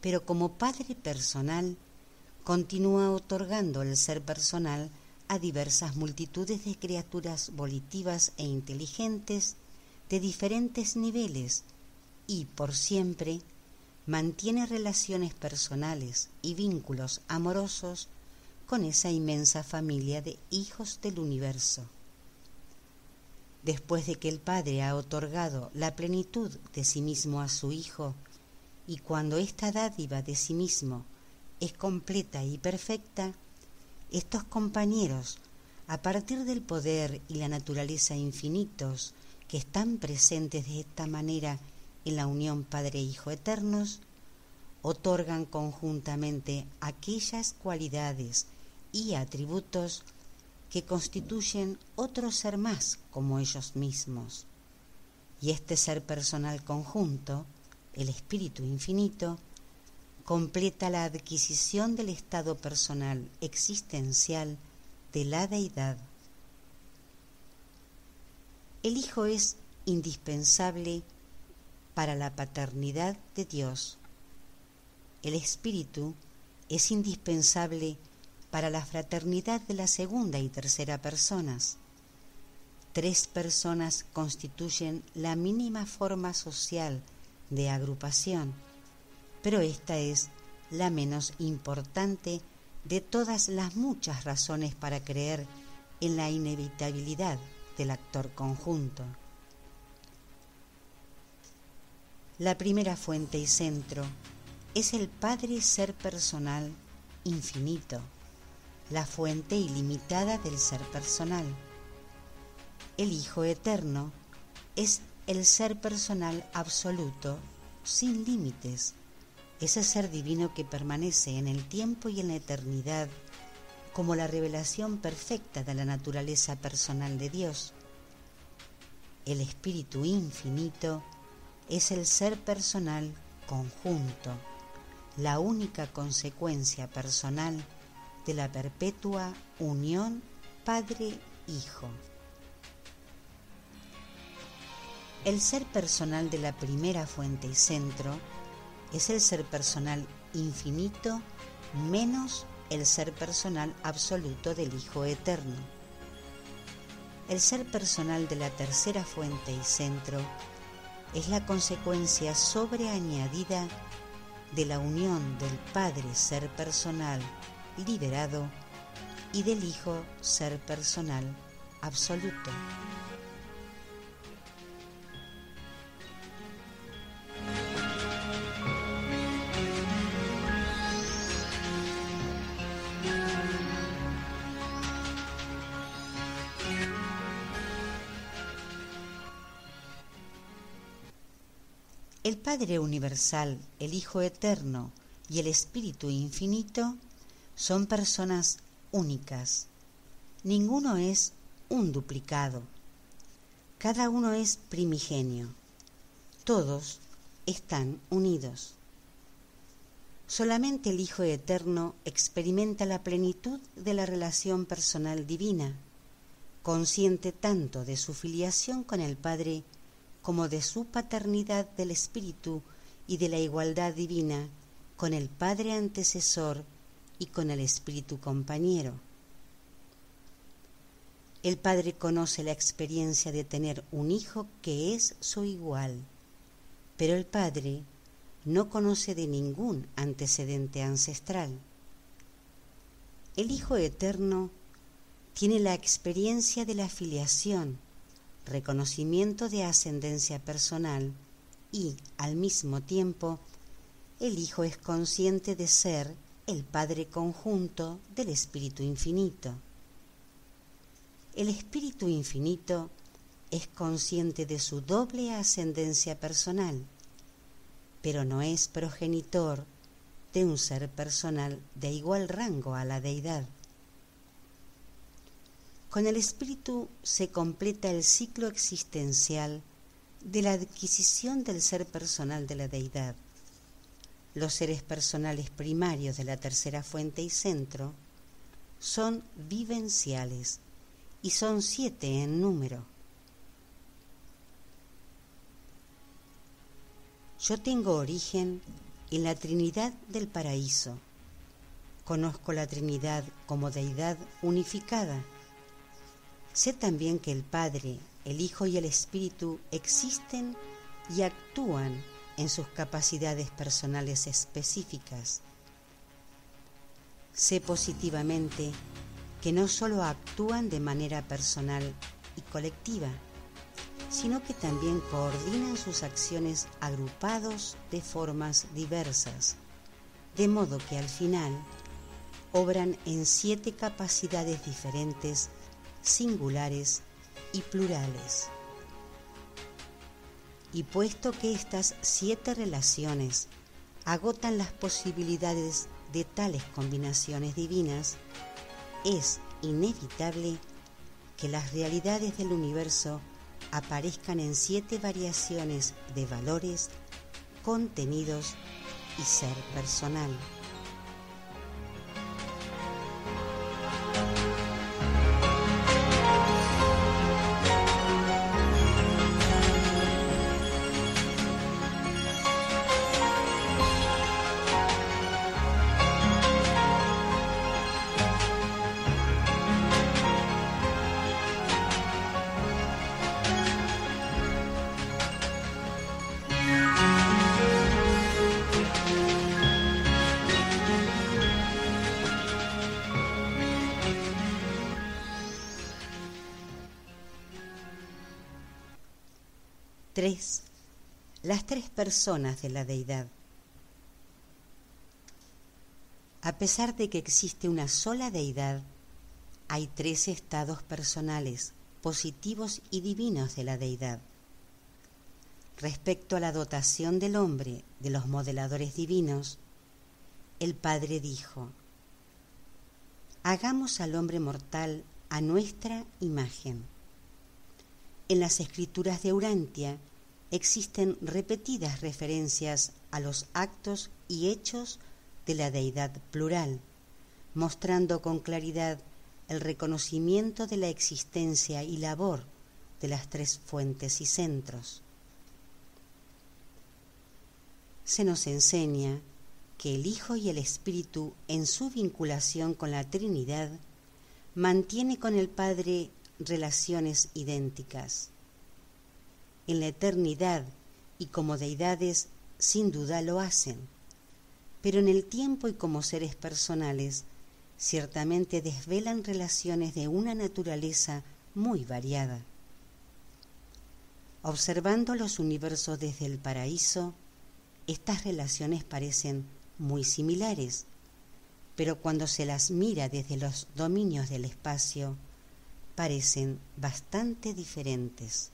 pero 0.01 0.25
como 0.25 0.53
Padre 0.53 0.95
personal 0.95 1.77
continúa 2.43 3.11
otorgando 3.11 3.81
el 3.81 3.97
ser 3.97 4.21
personal 4.21 4.91
a 5.27 5.39
diversas 5.39 5.95
multitudes 5.95 6.65
de 6.65 6.77
criaturas 6.77 7.51
volitivas 7.55 8.33
e 8.37 8.43
inteligentes 8.43 9.55
de 10.09 10.19
diferentes 10.19 10.95
niveles 10.95 11.63
y 12.27 12.45
por 12.45 12.75
siempre 12.75 13.41
mantiene 14.05 14.65
relaciones 14.65 15.33
personales 15.33 16.29
y 16.41 16.53
vínculos 16.53 17.21
amorosos 17.27 18.07
con 18.67 18.83
esa 18.83 19.09
inmensa 19.09 19.63
familia 19.63 20.21
de 20.21 20.37
hijos 20.49 20.99
del 21.01 21.19
universo. 21.19 21.85
Después 23.63 24.05
de 24.05 24.15
que 24.15 24.29
el 24.29 24.39
Padre 24.39 24.83
ha 24.83 24.95
otorgado 24.95 25.71
la 25.73 25.95
plenitud 25.95 26.51
de 26.73 26.83
sí 26.83 27.01
mismo 27.01 27.41
a 27.41 27.49
su 27.49 27.71
Hijo, 27.71 28.13
y 28.87 28.97
cuando 28.97 29.37
esta 29.37 29.71
dádiva 29.71 30.21
de 30.21 30.35
sí 30.35 30.53
mismo 30.53 31.03
es 31.59 31.73
completa 31.73 32.43
y 32.43 32.59
perfecta, 32.59 33.33
estos 34.17 34.45
compañeros, 34.45 35.39
a 35.87 36.01
partir 36.01 36.45
del 36.45 36.61
poder 36.61 37.21
y 37.27 37.35
la 37.35 37.49
naturaleza 37.49 38.15
infinitos 38.15 39.13
que 39.49 39.57
están 39.57 39.97
presentes 39.97 40.65
de 40.65 40.79
esta 40.79 41.05
manera 41.05 41.59
en 42.05 42.15
la 42.15 42.25
unión 42.25 42.63
Padre-Hijo 42.63 43.31
eternos, 43.31 43.99
otorgan 44.81 45.43
conjuntamente 45.43 46.65
aquellas 46.79 47.53
cualidades 47.61 48.47
y 48.93 49.15
atributos 49.15 50.03
que 50.69 50.83
constituyen 50.83 51.77
otro 51.97 52.31
ser 52.31 52.57
más 52.57 52.99
como 53.11 53.39
ellos 53.39 53.75
mismos. 53.75 54.45
Y 55.41 55.49
este 55.49 55.75
ser 55.75 56.01
personal 56.01 56.63
conjunto, 56.63 57.45
el 57.93 58.07
Espíritu 58.07 58.63
Infinito, 58.63 59.39
completa 60.25 60.89
la 60.89 61.03
adquisición 61.03 61.95
del 61.95 62.09
estado 62.09 62.57
personal 62.57 63.29
existencial 63.41 64.57
de 65.13 65.23
la 65.23 65.45
deidad. 65.45 65.97
El 68.81 68.97
Hijo 68.97 69.25
es 69.25 69.57
indispensable 69.85 71.03
para 71.93 72.15
la 72.15 72.35
paternidad 72.35 73.15
de 73.35 73.45
Dios. 73.45 73.99
El 75.21 75.35
Espíritu 75.35 76.15
es 76.69 76.89
indispensable 76.89 77.97
para 78.49 78.71
la 78.71 78.83
fraternidad 78.83 79.61
de 79.61 79.75
la 79.75 79.85
segunda 79.85 80.39
y 80.39 80.49
tercera 80.49 80.99
personas. 80.99 81.77
Tres 82.93 83.27
personas 83.27 84.05
constituyen 84.11 85.03
la 85.13 85.35
mínima 85.35 85.85
forma 85.85 86.33
social 86.33 87.03
de 87.51 87.69
agrupación 87.69 88.65
pero 89.45 89.59
esta 89.59 89.95
es 89.99 90.29
la 90.71 90.89
menos 90.89 91.33
importante 91.37 92.41
de 92.83 92.99
todas 92.99 93.47
las 93.47 93.75
muchas 93.75 94.23
razones 94.23 94.73
para 94.73 95.03
creer 95.03 95.45
en 96.01 96.17
la 96.17 96.31
inevitabilidad 96.31 97.37
del 97.77 97.91
actor 97.91 98.31
conjunto. 98.33 99.03
La 102.39 102.57
primera 102.57 102.95
fuente 102.95 103.37
y 103.37 103.45
centro 103.45 104.03
es 104.73 104.95
el 104.95 105.09
Padre 105.09 105.61
Ser 105.61 105.93
Personal 105.93 106.73
infinito, 107.23 108.01
la 108.89 109.05
fuente 109.05 109.55
ilimitada 109.55 110.39
del 110.39 110.57
ser 110.57 110.81
personal. 110.91 111.45
El 112.97 113.11
Hijo 113.11 113.43
Eterno 113.43 114.11
es 114.75 115.01
el 115.27 115.45
ser 115.45 115.79
personal 115.79 116.49
absoluto, 116.55 117.37
sin 117.83 118.25
límites, 118.25 118.95
ese 119.59 119.83
ser 119.83 120.11
divino 120.11 120.53
que 120.53 120.65
permanece 120.65 121.37
en 121.37 121.47
el 121.47 121.67
tiempo 121.67 122.09
y 122.09 122.19
en 122.19 122.27
la 122.29 122.35
eternidad 122.35 123.07
como 123.93 124.15
la 124.15 124.27
revelación 124.27 124.97
perfecta 124.97 125.63
de 125.63 125.73
la 125.73 125.85
naturaleza 125.85 126.57
personal 126.57 127.17
de 127.17 127.29
Dios. 127.29 127.73
El 129.25 129.39
Espíritu 129.39 130.03
infinito 130.03 131.01
es 131.69 131.91
el 131.91 132.05
ser 132.05 132.37
personal 132.37 133.13
conjunto, 133.47 134.31
la 135.17 135.39
única 135.39 135.87
consecuencia 135.87 136.89
personal 136.89 137.63
de 138.25 138.33
la 138.33 138.51
perpetua 138.51 139.33
unión 139.59 140.21
Padre-Hijo. 140.65 141.87
El 145.23 145.39
ser 145.39 145.63
personal 145.65 146.29
de 146.29 146.39
la 146.39 146.53
primera 146.53 147.07
fuente 147.07 147.47
y 147.47 147.55
centro 147.55 148.19
es 148.93 149.09
el 149.09 149.21
ser 149.21 149.43
personal 149.43 150.05
infinito 150.33 151.21
menos 151.89 152.45
el 152.69 152.85
ser 152.85 153.13
personal 153.13 153.73
absoluto 153.83 154.55
del 154.55 154.73
Hijo 154.73 155.05
Eterno. 155.05 155.55
El 157.29 157.39
ser 157.39 157.65
personal 157.65 158.27
de 158.27 158.35
la 158.35 158.49
tercera 158.49 159.03
fuente 159.03 159.51
y 159.51 159.63
centro 159.63 160.19
es 161.13 161.29
la 161.29 161.45
consecuencia 161.45 162.35
sobreañadida 162.35 163.67
de 164.55 164.65
la 164.65 164.79
unión 164.79 165.37
del 165.39 165.57
Padre 165.73 166.03
ser 166.13 166.49
personal 166.49 167.21
liberado 167.85 168.49
y 169.33 169.43
del 169.43 169.63
Hijo 169.63 170.03
ser 170.21 170.59
personal 170.59 171.35
absoluto. 171.81 172.51
El 192.25 192.39
Padre 192.39 192.79
Universal, 192.79 193.59
el 193.77 193.93
Hijo 193.93 194.19
Eterno 194.19 194.91
y 195.29 195.37
el 195.37 195.45
Espíritu 195.45 196.09
Infinito 196.09 196.95
son 197.53 197.85
personas 197.85 198.57
únicas. 198.91 199.67
Ninguno 200.43 200.97
es 200.97 201.33
un 201.69 201.91
duplicado. 201.91 202.63
Cada 203.77 204.09
uno 204.09 204.33
es 204.33 204.57
primigenio. 204.57 205.53
Todos 206.45 206.97
están 207.45 208.01
unidos. 208.09 208.73
Solamente 210.25 210.89
el 210.89 211.01
Hijo 211.01 211.21
Eterno 211.21 211.93
experimenta 212.05 212.87
la 212.87 213.03
plenitud 213.03 213.59
de 213.75 213.93
la 213.93 214.07
relación 214.07 214.65
personal 214.65 215.27
divina, 215.27 215.75
consciente 216.63 217.31
tanto 217.31 217.85
de 217.85 217.95
su 217.95 218.15
filiación 218.15 218.83
con 218.83 218.99
el 218.99 219.15
Padre 219.15 219.63
como 220.25 220.49
de 220.49 220.63
su 220.63 220.85
paternidad 220.85 221.69
del 221.77 221.91
Espíritu 221.91 222.63
y 223.05 223.17
de 223.17 223.29
la 223.29 223.37
igualdad 223.37 223.93
divina 223.93 224.49
con 224.97 225.13
el 225.13 225.29
Padre 225.29 225.73
antecesor 225.73 226.63
y 227.19 227.27
con 227.27 227.51
el 227.51 227.59
Espíritu 227.59 228.19
compañero. 228.19 228.93
El 231.43 231.57
Padre 231.57 231.93
conoce 231.93 232.43
la 232.43 232.53
experiencia 232.53 233.31
de 233.31 233.43
tener 233.43 233.83
un 233.91 234.09
hijo 234.09 234.47
que 234.63 234.95
es 234.95 235.13
su 235.19 235.43
igual, 235.43 236.03
pero 236.97 237.13
el 237.13 237.27
Padre 237.27 237.83
no 238.45 238.71
conoce 238.71 239.13
de 239.13 239.27
ningún 239.27 239.85
antecedente 239.95 240.81
ancestral. 240.81 241.51
El 243.37 243.51
Hijo 243.51 243.77
Eterno 243.77 244.49
tiene 245.35 245.59
la 245.59 245.75
experiencia 245.75 246.65
de 246.65 246.73
la 246.73 246.89
filiación 246.89 247.77
reconocimiento 248.45 249.49
de 249.49 249.63
ascendencia 249.63 250.39
personal 250.39 251.13
y, 251.71 251.97
al 252.17 252.35
mismo 252.35 252.81
tiempo, 252.81 253.39
el 254.19 254.39
Hijo 254.39 254.63
es 254.63 254.77
consciente 254.77 255.55
de 255.55 255.67
ser 255.67 256.15
el 256.47 256.63
Padre 256.63 257.07
conjunto 257.07 257.99
del 258.15 258.29
Espíritu 258.29 258.83
Infinito. 258.83 259.55
el 261.35 261.49
Espíritu 261.49 262.07
Infinito 262.07 262.89
es 263.51 263.67
consciente 263.67 264.45
de 264.45 264.59
su 264.59 264.81
doble 264.81 265.33
ascendencia 265.33 266.19
personal, 266.19 266.85
pero 268.01 268.23
no 268.23 268.41
es 268.41 268.67
progenitor 268.67 269.65
de 270.33 270.45
un 270.45 270.57
ser 270.57 270.89
personal 270.89 271.59
de 271.75 271.91
igual 271.91 272.29
rango 272.29 272.75
a 272.75 272.85
la 272.85 273.01
deidad. 273.01 273.45
Con 275.95 276.07
el 276.07 276.17
espíritu 276.17 276.89
se 277.03 277.29
completa 277.29 277.89
el 277.89 278.03
ciclo 278.03 278.47
existencial 278.47 279.63
de 280.25 280.41
la 280.41 280.51
adquisición 280.51 281.45
del 281.45 281.61
ser 281.61 281.85
personal 281.85 282.47
de 282.47 282.55
la 282.55 282.67
deidad. 282.67 283.15
Los 284.33 284.55
seres 284.55 284.83
personales 284.83 285.49
primarios 285.51 286.17
de 286.17 286.25
la 286.25 286.35
tercera 286.35 286.83
fuente 286.83 287.21
y 287.21 287.29
centro 287.29 287.93
son 288.77 289.23
vivenciales 289.37 290.59
y 291.21 291.29
son 291.29 291.61
siete 291.61 292.23
en 292.23 292.41
número. 292.41 292.83
Yo 297.39 297.57
tengo 297.57 297.95
origen 297.95 298.61
en 299.11 299.23
la 299.23 299.35
Trinidad 299.35 299.93
del 300.09 300.27
Paraíso. 300.27 300.99
Conozco 302.03 302.51
la 302.51 302.67
Trinidad 302.67 303.23
como 303.45 303.71
deidad 303.71 304.17
unificada. 304.41 305.23
Sé 306.55 306.71
también 306.71 307.19
que 307.19 307.33
el 307.33 307.43
Padre, 307.43 307.99
el 308.23 308.39
Hijo 308.39 308.65
y 308.65 308.77
el 308.77 308.85
Espíritu 308.85 309.59
existen 309.71 310.55
y 311.13 311.23
actúan 311.23 312.01
en 312.37 312.47
sus 312.47 312.65
capacidades 312.69 313.49
personales 313.51 314.25
específicas. 314.25 315.41
Sé 317.33 317.59
positivamente 317.59 318.71
que 319.41 319.51
no 319.51 319.67
solo 319.67 320.01
actúan 320.01 320.69
de 320.69 320.79
manera 320.79 321.21
personal 321.27 321.93
y 322.37 322.41
colectiva, 322.53 323.09
sino 324.09 324.41
que 324.41 324.53
también 324.53 325.01
coordinan 325.11 325.75
sus 325.75 326.03
acciones 326.03 326.69
agrupados 326.79 327.75
de 327.91 327.99
formas 327.99 328.67
diversas, 328.73 329.57
de 330.37 330.47
modo 330.47 330.77
que 330.89 330.97
al 330.97 331.09
final 331.09 331.51
obran 332.53 332.97
en 333.05 333.25
siete 333.25 333.73
capacidades 333.73 334.65
diferentes, 334.65 335.49
singulares 336.05 337.01
y 337.51 337.61
plurales. 337.61 338.49
Y 340.71 340.83
puesto 340.83 341.31
que 341.31 341.53
estas 341.53 341.95
siete 342.01 342.53
relaciones 342.53 343.47
agotan 344.05 344.57
las 344.57 344.71
posibilidades 344.71 345.87
de 346.13 346.23
tales 346.23 346.63
combinaciones 346.75 347.55
divinas, 347.55 348.17
es 349.03 349.39
inevitable 349.61 350.57
que 351.37 351.49
las 351.49 351.73
realidades 351.73 352.37
del 352.37 352.51
universo 352.51 353.19
aparezcan 353.71 354.39
en 354.39 354.55
siete 354.55 354.99
variaciones 354.99 355.95
de 356.13 356.25
valores, 356.25 356.89
contenidos 357.63 358.53
y 359.17 359.23
ser 359.23 359.55
personal. 359.73 360.29
3. 400.15 400.63
Las 401.43 401.65
tres 401.65 401.89
personas 401.89 402.61
de 402.61 402.69
la 402.69 402.85
deidad. 402.85 403.27
A 406.41 406.57
pesar 406.57 406.95
de 406.95 407.09
que 407.09 407.17
existe 407.17 407.67
una 407.67 407.89
sola 407.89 408.31
deidad, 408.31 408.81
hay 409.67 409.87
tres 409.87 410.29
estados 410.29 410.81
personales, 410.83 411.73
positivos 412.01 412.81
y 412.91 413.01
divinos 413.01 413.57
de 413.57 413.65
la 413.65 413.77
deidad. 413.77 414.21
Respecto 415.79 416.37
a 416.37 416.39
la 416.39 416.53
dotación 416.53 417.19
del 417.19 417.35
hombre 417.35 417.83
de 417.99 418.09
los 418.09 418.25
modeladores 418.25 418.95
divinos, 418.95 419.57
el 420.61 420.75
Padre 420.75 421.19
dijo, 421.19 421.73
Hagamos 423.43 423.99
al 423.99 424.15
hombre 424.15 424.39
mortal 424.39 425.03
a 425.27 425.41
nuestra 425.41 426.05
imagen 426.21 426.94
en 428.27 428.39
las 428.39 428.59
escrituras 428.59 429.21
de 429.23 429.33
Urantia 429.33 429.97
existen 430.51 431.17
repetidas 431.21 432.01
referencias 432.01 432.93
a 433.11 433.19
los 433.19 433.47
actos 433.53 434.09
y 434.27 434.49
hechos 434.49 434.99
de 435.45 435.55
la 435.55 435.71
deidad 435.71 436.11
plural, 436.31 436.79
mostrando 437.53 438.21
con 438.21 438.39
claridad 438.39 438.99
el 439.47 439.61
reconocimiento 439.61 440.65
de 440.67 440.77
la 440.77 440.89
existencia 440.89 441.83
y 441.83 441.97
labor 441.97 442.43
de 443.01 443.07
las 443.07 443.29
tres 443.29 443.59
fuentes 443.59 444.21
y 444.21 444.25
centros. 444.25 445.01
Se 448.03 448.23
nos 448.23 448.47
enseña 448.47 449.21
que 449.77 449.95
el 449.95 450.07
Hijo 450.07 450.35
y 450.35 450.49
el 450.49 450.57
Espíritu, 450.57 451.33
en 451.47 451.65
su 451.65 451.89
vinculación 451.89 452.73
con 452.73 452.91
la 452.91 453.03
Trinidad, 453.03 453.71
mantiene 454.53 455.19
con 455.19 455.35
el 455.35 455.49
Padre 455.49 456.09
relaciones 456.39 457.29
idénticas. 457.33 458.29
En 459.67 459.79
la 459.79 459.87
eternidad 459.87 460.65
y 461.17 461.27
como 461.27 461.57
deidades 461.57 462.27
sin 462.57 462.91
duda 462.91 463.21
lo 463.21 463.39
hacen, 463.39 463.77
pero 464.81 464.99
en 464.99 465.07
el 465.07 465.25
tiempo 465.25 465.67
y 465.67 465.73
como 465.73 466.01
seres 466.01 466.35
personales 466.35 467.25
ciertamente 467.77 468.61
desvelan 468.61 469.23
relaciones 469.23 469.93
de 469.95 470.07
una 470.07 470.35
naturaleza 470.35 471.23
muy 471.53 471.83
variada. 471.83 472.43
Observando 474.43 475.15
los 475.15 475.39
universos 475.39 475.99
desde 475.99 476.27
el 476.27 476.37
paraíso, 476.37 477.15
estas 477.87 478.23
relaciones 478.23 478.83
parecen 478.83 479.45
muy 479.77 480.03
similares, 480.03 480.85
pero 481.75 481.99
cuando 481.99 482.27
se 482.27 482.45
las 482.45 482.71
mira 482.71 483.09
desde 483.09 483.37
los 483.37 483.67
dominios 483.75 484.29
del 484.29 484.45
espacio, 484.45 485.17
parecen 485.95 486.59
bastante 486.77 487.53
diferentes. 487.53 488.51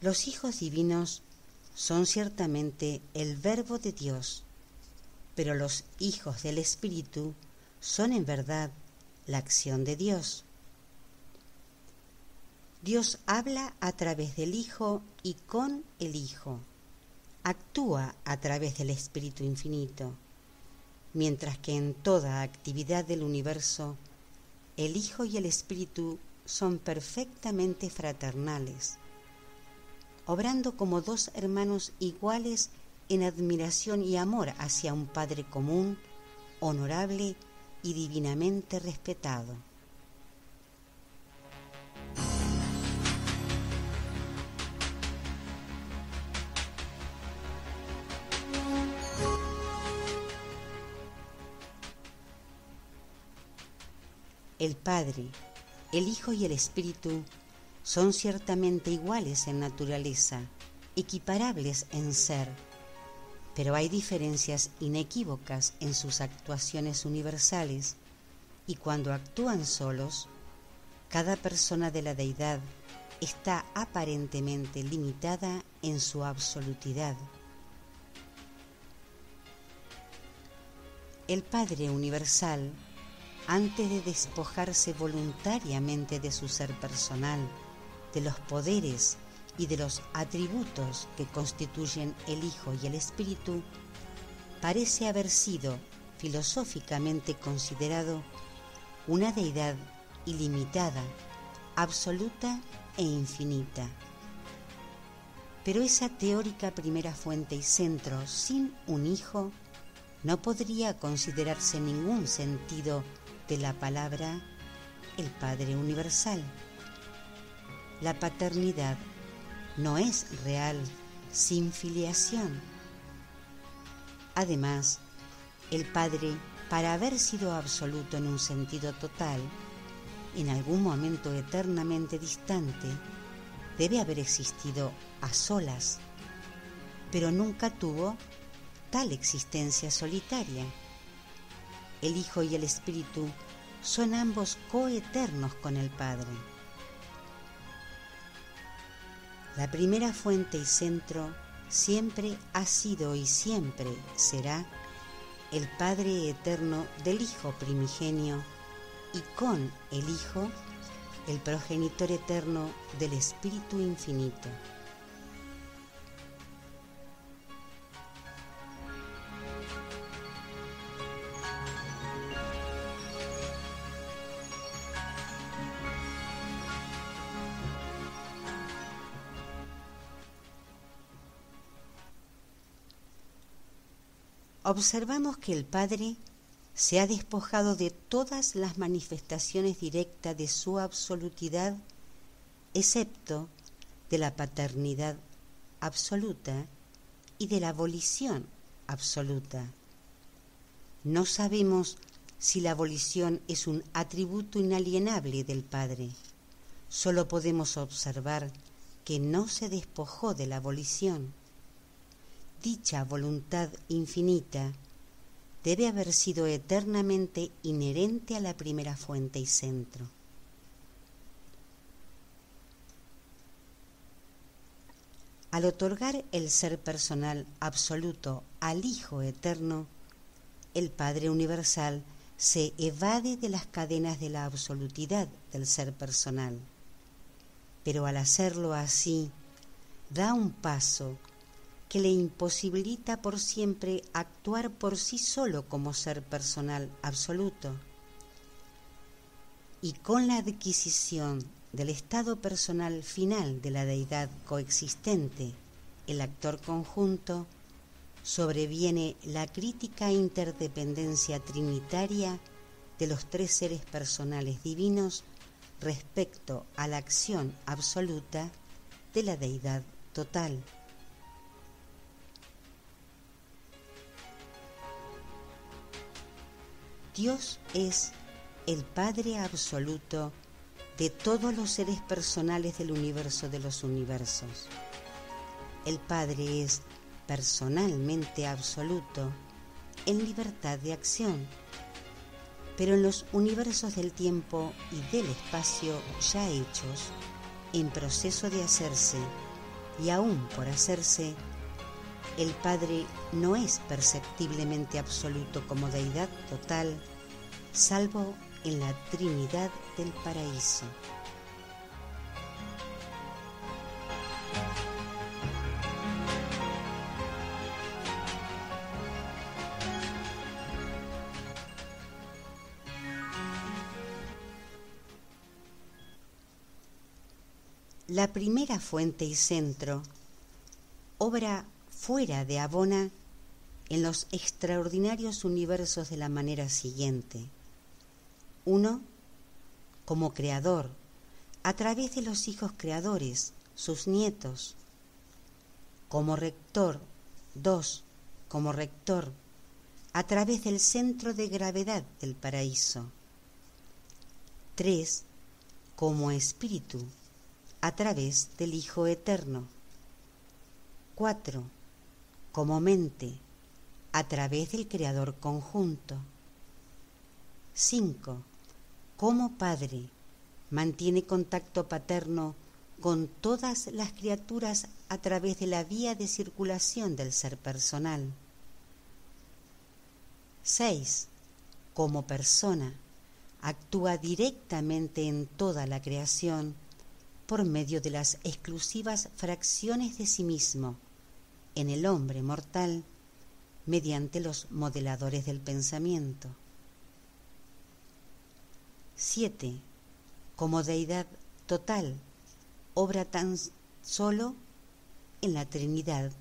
Los 0.00 0.28
hijos 0.28 0.60
divinos 0.60 1.22
son 1.74 2.06
ciertamente 2.06 3.00
el 3.14 3.36
verbo 3.36 3.78
de 3.78 3.92
Dios, 3.92 4.44
pero 5.34 5.54
los 5.54 5.84
hijos 5.98 6.42
del 6.42 6.58
Espíritu 6.58 7.34
son 7.80 8.12
en 8.12 8.24
verdad 8.24 8.70
la 9.26 9.38
acción 9.38 9.84
de 9.84 9.96
Dios. 9.96 10.44
Dios 12.82 13.18
habla 13.26 13.74
a 13.80 13.92
través 13.92 14.36
del 14.36 14.54
Hijo 14.54 15.02
y 15.22 15.34
con 15.34 15.84
el 15.98 16.14
Hijo. 16.14 16.60
Actúa 17.42 18.14
a 18.24 18.38
través 18.38 18.78
del 18.78 18.90
Espíritu 18.90 19.42
Infinito, 19.42 20.14
mientras 21.12 21.58
que 21.58 21.76
en 21.76 21.94
toda 21.94 22.42
actividad 22.42 23.04
del 23.04 23.22
universo 23.22 23.96
el 24.78 24.96
Hijo 24.96 25.24
y 25.24 25.36
el 25.36 25.44
Espíritu 25.44 26.18
son 26.44 26.78
perfectamente 26.78 27.90
fraternales, 27.90 28.96
obrando 30.24 30.76
como 30.76 31.00
dos 31.00 31.32
hermanos 31.34 31.92
iguales 31.98 32.70
en 33.08 33.24
admiración 33.24 34.02
y 34.04 34.16
amor 34.16 34.50
hacia 34.58 34.94
un 34.94 35.06
Padre 35.06 35.44
común, 35.44 35.98
honorable 36.60 37.34
y 37.82 37.92
divinamente 37.92 38.78
respetado. 38.78 39.67
El 54.58 54.74
Padre, 54.74 55.28
el 55.92 56.08
Hijo 56.08 56.32
y 56.32 56.44
el 56.44 56.50
Espíritu 56.50 57.22
son 57.84 58.12
ciertamente 58.12 58.90
iguales 58.90 59.46
en 59.46 59.60
naturaleza, 59.60 60.40
equiparables 60.96 61.86
en 61.92 62.12
ser, 62.12 62.48
pero 63.54 63.76
hay 63.76 63.88
diferencias 63.88 64.70
inequívocas 64.80 65.74
en 65.78 65.94
sus 65.94 66.20
actuaciones 66.20 67.04
universales, 67.04 67.94
y 68.66 68.74
cuando 68.74 69.12
actúan 69.12 69.64
solos, 69.64 70.28
cada 71.08 71.36
persona 71.36 71.92
de 71.92 72.02
la 72.02 72.16
deidad 72.16 72.58
está 73.20 73.64
aparentemente 73.76 74.82
limitada 74.82 75.64
en 75.82 76.00
su 76.00 76.24
absolutidad. 76.24 77.16
El 81.28 81.44
Padre 81.44 81.90
Universal, 81.90 82.72
antes 83.48 83.88
de 83.88 84.02
despojarse 84.02 84.92
voluntariamente 84.92 86.20
de 86.20 86.30
su 86.30 86.48
ser 86.48 86.78
personal, 86.78 87.40
de 88.12 88.20
los 88.20 88.38
poderes 88.40 89.16
y 89.56 89.66
de 89.66 89.78
los 89.78 90.02
atributos 90.12 91.08
que 91.16 91.24
constituyen 91.24 92.14
el 92.26 92.44
Hijo 92.44 92.74
y 92.80 92.86
el 92.86 92.94
Espíritu, 92.94 93.62
parece 94.60 95.08
haber 95.08 95.30
sido 95.30 95.78
filosóficamente 96.18 97.36
considerado 97.36 98.22
una 99.06 99.32
deidad 99.32 99.76
ilimitada, 100.26 101.02
absoluta 101.74 102.60
e 102.98 103.02
infinita. 103.02 103.88
Pero 105.64 105.80
esa 105.80 106.10
teórica 106.10 106.74
primera 106.74 107.14
fuente 107.14 107.56
y 107.56 107.62
centro 107.62 108.26
sin 108.26 108.74
un 108.86 109.06
hijo 109.06 109.52
no 110.22 110.42
podría 110.42 110.98
considerarse 110.98 111.80
ningún 111.80 112.26
sentido 112.26 113.04
de 113.48 113.58
la 113.58 113.72
palabra 113.72 114.40
el 115.16 115.30
Padre 115.30 115.76
Universal. 115.76 116.42
La 118.00 118.14
paternidad 118.18 118.96
no 119.76 119.98
es 119.98 120.42
real 120.44 120.80
sin 121.32 121.72
filiación. 121.72 122.60
Además, 124.34 125.00
el 125.70 125.84
Padre 125.84 126.36
para 126.68 126.92
haber 126.92 127.18
sido 127.18 127.54
absoluto 127.54 128.18
en 128.18 128.26
un 128.26 128.38
sentido 128.38 128.92
total, 128.92 129.40
en 130.36 130.50
algún 130.50 130.82
momento 130.82 131.32
eternamente 131.32 132.18
distante, 132.18 132.86
debe 133.78 134.00
haber 134.00 134.18
existido 134.18 134.92
a 135.22 135.32
solas, 135.32 135.98
pero 137.10 137.30
nunca 137.30 137.70
tuvo 137.70 138.16
tal 138.90 139.12
existencia 139.12 139.90
solitaria. 139.90 140.64
El 142.02 142.16
Hijo 142.16 142.42
y 142.42 142.54
el 142.54 142.64
Espíritu 142.64 143.28
son 143.82 144.14
ambos 144.14 144.58
coeternos 144.70 145.54
con 145.54 145.76
el 145.76 145.90
Padre. 145.90 146.30
La 149.56 149.70
primera 149.70 150.12
fuente 150.12 150.58
y 150.58 150.64
centro 150.64 151.34
siempre 151.68 152.38
ha 152.52 152.64
sido 152.64 153.14
y 153.14 153.26
siempre 153.26 153.86
será 154.14 154.64
el 155.50 155.68
Padre 155.78 156.30
eterno 156.30 156.86
del 157.04 157.20
Hijo 157.20 157.52
primigenio 157.58 158.42
y 159.14 159.20
con 159.36 159.72
el 159.90 160.08
Hijo 160.08 160.48
el 161.26 161.38
progenitor 161.40 162.10
eterno 162.10 162.70
del 162.98 163.12
Espíritu 163.12 163.80
infinito. 163.80 164.48
Observamos 184.68 185.38
que 185.38 185.54
el 185.54 185.64
Padre 185.64 186.16
se 186.74 187.00
ha 187.00 187.06
despojado 187.06 187.74
de 187.74 187.90
todas 187.90 188.54
las 188.54 188.76
manifestaciones 188.76 189.80
directas 189.80 190.36
de 190.36 190.46
su 190.46 190.78
absolutidad, 190.78 191.74
excepto 192.74 193.48
de 194.10 194.18
la 194.18 194.36
paternidad 194.36 195.16
absoluta 195.80 196.66
y 197.38 197.46
de 197.46 197.60
la 197.60 197.70
abolición 197.70 198.46
absoluta. 198.86 199.72
No 201.02 201.24
sabemos 201.24 201.96
si 202.38 202.60
la 202.60 202.72
abolición 202.72 203.40
es 203.48 203.66
un 203.66 203.82
atributo 203.94 204.58
inalienable 204.58 205.44
del 205.44 205.64
Padre. 205.64 206.10
Solo 206.90 207.26
podemos 207.26 207.78
observar 207.78 208.52
que 209.04 209.18
no 209.18 209.48
se 209.48 209.70
despojó 209.70 210.34
de 210.34 210.46
la 210.46 210.56
abolición 210.56 211.32
dicha 212.62 213.04
voluntad 213.04 213.68
infinita 213.88 214.72
debe 215.64 215.88
haber 215.88 216.12
sido 216.12 216.46
eternamente 216.46 217.50
inherente 217.62 218.36
a 218.36 218.40
la 218.40 218.56
primera 218.56 218.96
fuente 218.96 219.38
y 219.38 219.46
centro. 219.46 220.08
Al 225.50 225.64
otorgar 225.64 226.24
el 226.32 226.50
ser 226.50 226.78
personal 226.78 227.46
absoluto 227.58 228.42
al 228.60 228.84
Hijo 228.84 229.22
Eterno, 229.22 229.86
el 230.74 230.90
Padre 230.90 231.30
Universal 231.30 232.02
se 232.36 232.72
evade 232.76 233.36
de 233.36 233.48
las 233.48 233.66
cadenas 233.66 234.20
de 234.20 234.28
la 234.28 234.44
absolutidad 234.44 235.26
del 235.52 235.66
ser 235.66 235.92
personal. 235.92 236.58
Pero 237.82 238.06
al 238.06 238.18
hacerlo 238.18 238.74
así, 238.74 239.30
da 240.10 240.34
un 240.34 240.50
paso 240.50 241.16
que 241.88 242.00
le 242.00 242.08
imposibilita 242.08 243.22
por 243.22 243.38
siempre 243.38 244.02
actuar 244.12 244.70
por 244.70 244.96
sí 244.98 245.18
solo 245.18 245.68
como 245.68 245.94
ser 245.94 246.22
personal 246.22 246.90
absoluto. 247.02 247.74
Y 249.80 249.92
con 249.94 250.26
la 250.26 250.36
adquisición 250.36 251.44
del 251.72 251.88
estado 251.88 252.36
personal 252.36 253.02
final 253.02 253.62
de 253.62 253.70
la 253.70 253.84
deidad 253.84 254.30
coexistente, 254.44 255.52
el 256.06 256.20
actor 256.20 256.60
conjunto, 256.60 257.46
sobreviene 258.22 259.16
la 259.24 259.46
crítica 259.46 260.12
interdependencia 260.12 261.40
trinitaria 261.40 262.38
de 262.98 263.06
los 263.06 263.30
tres 263.30 263.52
seres 263.52 263.80
personales 263.86 264.62
divinos 264.62 265.24
respecto 265.80 266.66
a 266.76 266.88
la 266.88 266.96
acción 266.96 267.54
absoluta 267.64 268.50
de 269.14 269.22
la 269.22 269.36
deidad 269.36 269.82
total. 270.12 270.62
Dios 277.18 277.58
es 277.74 278.12
el 278.68 278.84
Padre 278.84 279.40
absoluto 279.40 280.30
de 280.98 281.10
todos 281.10 281.52
los 281.52 281.68
seres 281.68 282.00
personales 282.02 282.78
del 282.78 282.92
universo 282.92 283.48
de 283.48 283.58
los 283.58 283.82
universos. 283.82 284.68
El 285.84 285.98
Padre 285.98 286.62
es 286.62 286.82
personalmente 287.26 288.46
absoluto 288.46 289.32
en 290.06 290.24
libertad 290.24 290.78
de 290.78 290.92
acción, 290.92 291.44
pero 292.76 292.94
en 292.94 293.02
los 293.02 293.26
universos 293.32 293.96
del 293.96 294.12
tiempo 294.12 294.72
y 294.92 295.00
del 295.10 295.26
espacio 295.26 296.00
ya 296.32 296.48
hechos, 296.48 297.10
en 297.72 297.90
proceso 297.90 298.48
de 298.48 298.62
hacerse 298.62 299.18
y 300.00 300.10
aún 300.10 300.48
por 300.54 300.68
hacerse, 300.68 301.34
el 302.38 302.52
Padre 302.52 303.04
no 303.32 303.56
es 303.56 303.80
perceptiblemente 303.88 305.00
absoluto 305.00 305.66
como 305.66 305.88
deidad 305.88 306.28
total, 306.48 307.02
salvo 307.72 308.34
en 308.64 308.78
la 308.78 308.92
Trinidad 309.10 309.70
del 309.96 310.12
Paraíso. 310.24 310.86
La 328.06 328.32
primera 328.32 328.80
fuente 328.80 329.24
y 329.24 329.34
centro 329.34 330.02
obra 331.18 331.66
fuera 331.98 332.44
de 332.44 332.60
Abona 332.60 333.10
en 333.88 334.02
los 334.02 334.28
extraordinarios 334.30 335.44
universos 335.44 336.10
de 336.10 336.16
la 336.16 336.28
manera 336.28 336.68
siguiente. 336.68 337.50
Uno, 338.64 339.02
como 340.04 340.32
creador, 340.32 340.90
a 341.64 341.74
través 341.74 342.14
de 342.14 342.22
los 342.22 342.46
hijos 342.48 342.72
creadores, 342.76 343.52
sus 343.74 344.06
nietos. 344.06 344.76
Como 346.08 346.36
rector, 346.36 347.00
dos, 347.54 348.04
como 348.48 348.72
rector, 348.72 349.32
a 350.12 350.26
través 350.26 350.64
del 350.64 350.80
centro 350.80 351.34
de 351.34 351.48
gravedad 351.48 352.04
del 352.20 352.34
paraíso. 352.34 353.06
Tres, 354.76 355.24
como 355.96 356.30
espíritu, 356.30 357.04
a 357.80 357.94
través 357.96 358.56
del 358.56 358.72
Hijo 358.74 359.06
Eterno. 359.06 359.66
Cuatro, 361.14 361.64
como 362.58 362.80
mente 362.80 363.38
a 364.10 364.26
través 364.26 364.72
del 364.72 364.88
creador 364.88 365.36
conjunto. 365.36 366.16
5. 367.72 368.42
como 369.16 369.56
padre, 369.56 370.10
mantiene 370.68 371.22
contacto 371.22 371.86
paterno 371.86 372.56
con 373.00 373.28
todas 373.28 373.86
las 373.92 374.12
criaturas 374.12 374.88
a 375.08 375.18
través 375.18 375.60
de 375.60 375.68
la 375.68 375.84
vía 375.84 376.16
de 376.16 376.26
circulación 376.26 377.14
del 377.14 377.32
ser 377.32 377.58
personal. 377.58 378.32
6. 380.64 381.28
Como 381.94 382.26
persona, 382.26 382.92
actúa 383.62 384.16
directamente 384.16 385.28
en 385.28 385.46
toda 385.46 385.86
la 385.86 386.02
creación 386.02 386.74
por 387.46 387.64
medio 387.64 388.00
de 388.00 388.10
las 388.10 388.38
exclusivas 388.42 389.28
fracciones 389.36 390.18
de 390.18 390.26
sí 390.26 390.42
mismo 390.42 390.96
en 391.74 391.90
el 391.90 392.06
hombre 392.06 392.42
mortal 392.42 393.04
mediante 393.86 394.40
los 394.40 394.70
modeladores 394.70 395.46
del 395.46 395.60
pensamiento. 395.60 396.48
7. 399.16 399.80
Como 400.56 400.82
deidad 400.82 401.26
total, 401.66 402.16
obra 402.94 403.24
tan 403.24 403.56
solo 404.02 404.54
en 405.40 405.54
la 405.54 405.64
Trinidad 405.64 406.32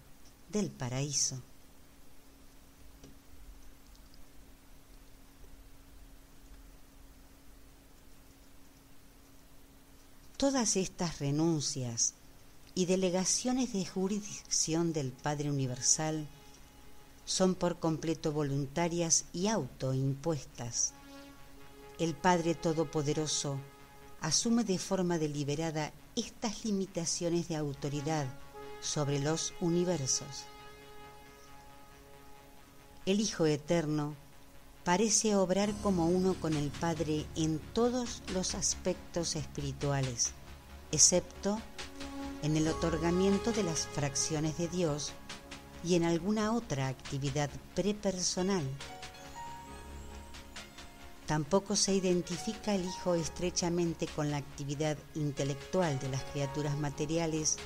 del 0.51 0.69
paraíso. 0.71 1.41
Todas 10.37 10.75
estas 10.75 11.19
renuncias 11.19 12.13
y 12.77 12.85
delegaciones 12.85 13.73
de 13.73 13.83
jurisdicción 13.87 14.93
del 14.93 15.11
Padre 15.11 15.49
Universal 15.49 16.27
son 17.25 17.55
por 17.55 17.79
completo 17.79 18.31
voluntarias 18.31 19.25
y 19.33 19.47
autoimpuestas. 19.47 20.93
El 21.97 22.13
Padre 22.13 22.53
Todopoderoso 22.53 23.57
asume 24.21 24.63
de 24.63 24.77
forma 24.77 25.17
deliberada 25.17 25.91
estas 26.15 26.65
limitaciones 26.65 27.47
de 27.47 27.55
autoridad 27.55 28.27
sobre 28.79 29.17
los 29.21 29.55
universos. 29.59 30.43
El 33.07 33.21
Hijo 33.21 33.47
Eterno 33.47 34.13
parece 34.83 35.35
obrar 35.35 35.73
como 35.81 36.05
uno 36.09 36.35
con 36.35 36.53
el 36.53 36.69
Padre 36.69 37.25
en 37.35 37.57
todos 37.73 38.21
los 38.35 38.53
aspectos 38.53 39.35
espirituales, 39.35 40.33
excepto 40.91 41.59
en 42.43 42.57
el 42.57 42.67
otorgamiento 42.67 43.51
de 43.51 43.63
las 43.63 43.87
fracciones 43.87 44.57
de 44.57 44.67
Dios 44.67 45.13
y 45.83 45.95
en 45.95 46.03
alguna 46.03 46.53
otra 46.53 46.87
actividad 46.87 47.49
prepersonal. 47.75 48.63
Tampoco 51.25 51.75
se 51.75 51.93
identifica 51.93 52.73
el 52.73 52.85
Hijo 52.85 53.15
estrechamente 53.15 54.07
con 54.07 54.31
la 54.31 54.37
actividad 54.37 54.97
intelectual 55.13 55.99
de 55.99 56.09
las 56.09 56.23
criaturas 56.23 56.77
materiales 56.77 57.57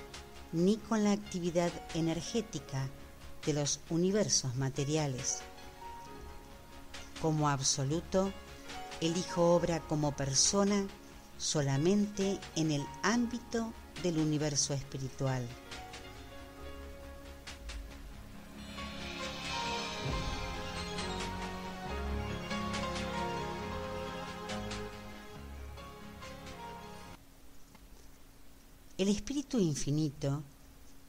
ni 0.51 0.77
con 0.77 1.03
la 1.03 1.11
actividad 1.11 1.71
energética 1.93 2.89
de 3.45 3.53
los 3.53 3.79
universos 3.89 4.55
materiales. 4.55 5.41
Como 7.21 7.49
absoluto, 7.49 8.31
el 8.99 9.15
Hijo 9.15 9.55
obra 9.55 9.79
como 9.81 10.15
persona 10.15 10.87
solamente 11.37 12.39
en 12.55 12.71
el 12.71 12.85
ámbito 13.03 13.73
del 14.03 14.17
universo 14.17 14.73
espiritual. 14.73 15.47
El 29.01 29.09
Espíritu 29.09 29.57
Infinito 29.57 30.43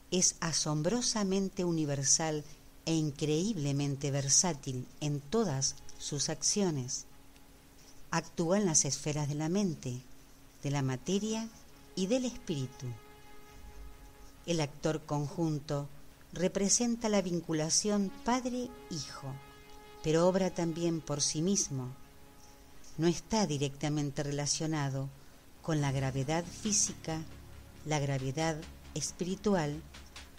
es 0.09 0.35
asombrosamente 0.39 1.63
universal 1.63 2.43
e 2.87 2.95
increíblemente 2.95 4.09
versátil 4.09 4.87
en 4.99 5.19
todas 5.21 5.75
sus 5.99 6.29
acciones. 6.29 7.05
Actúa 8.09 8.57
en 8.57 8.65
las 8.65 8.85
esferas 8.85 9.29
de 9.29 9.35
la 9.35 9.47
mente, 9.47 10.01
de 10.63 10.71
la 10.71 10.81
materia 10.81 11.47
y 11.95 12.07
del 12.07 12.25
espíritu. 12.25 12.87
El 14.45 14.61
actor 14.61 15.01
conjunto 15.05 15.87
representa 16.33 17.09
la 17.09 17.21
vinculación 17.21 18.11
padre-hijo, 18.25 19.33
pero 20.03 20.27
obra 20.27 20.49
también 20.49 21.01
por 21.01 21.21
sí 21.21 21.41
mismo. 21.41 21.89
No 22.97 23.07
está 23.07 23.47
directamente 23.47 24.23
relacionado 24.23 25.09
con 25.61 25.81
la 25.81 25.91
gravedad 25.91 26.43
física, 26.43 27.21
la 27.85 27.99
gravedad 27.99 28.57
espiritual 28.95 29.81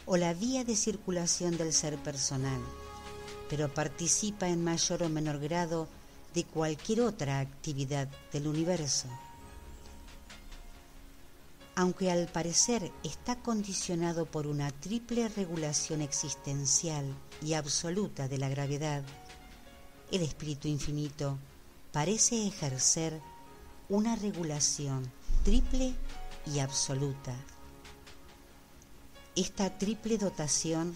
o 0.07 0.17
la 0.17 0.35
vía 0.35 0.65
de 0.65 0.77
circulación 0.77 1.57
del 1.57 1.73
ser 1.73 1.97
personal, 1.99 2.61
pero 3.49 3.73
participa 3.73 4.49
en 4.49 4.63
mayor 4.63 5.03
o 5.03 5.09
menor 5.09 5.39
grado 5.39 5.89
de 6.35 6.45
cualquier 6.45 7.01
otra 7.01 7.41
actividad 7.41 8.09
del 8.33 8.49
universo 8.49 9.09
aunque 11.77 12.11
al 12.11 12.29
parecer 12.29 12.93
está 13.03 13.37
condicionado 13.37 14.27
por 14.27 14.47
una 14.47 14.71
triple 14.71 15.29
regulación 15.29 16.03
existencial 16.03 17.05
y 17.43 17.55
absoluta 17.55 18.29
de 18.29 18.39
la 18.39 18.49
gravedad, 18.49 19.03
el 20.13 20.23
espíritu 20.23 20.69
infinito 20.69 21.39
parece 21.93 22.47
ejercer 22.47 23.21
una 23.89 24.15
regulación 24.17 25.11
triple 25.45 25.95
y 26.53 26.61
absoluta. 26.61 27.35
Esta 29.35 29.79
triple 29.79 30.17
dotación 30.17 30.95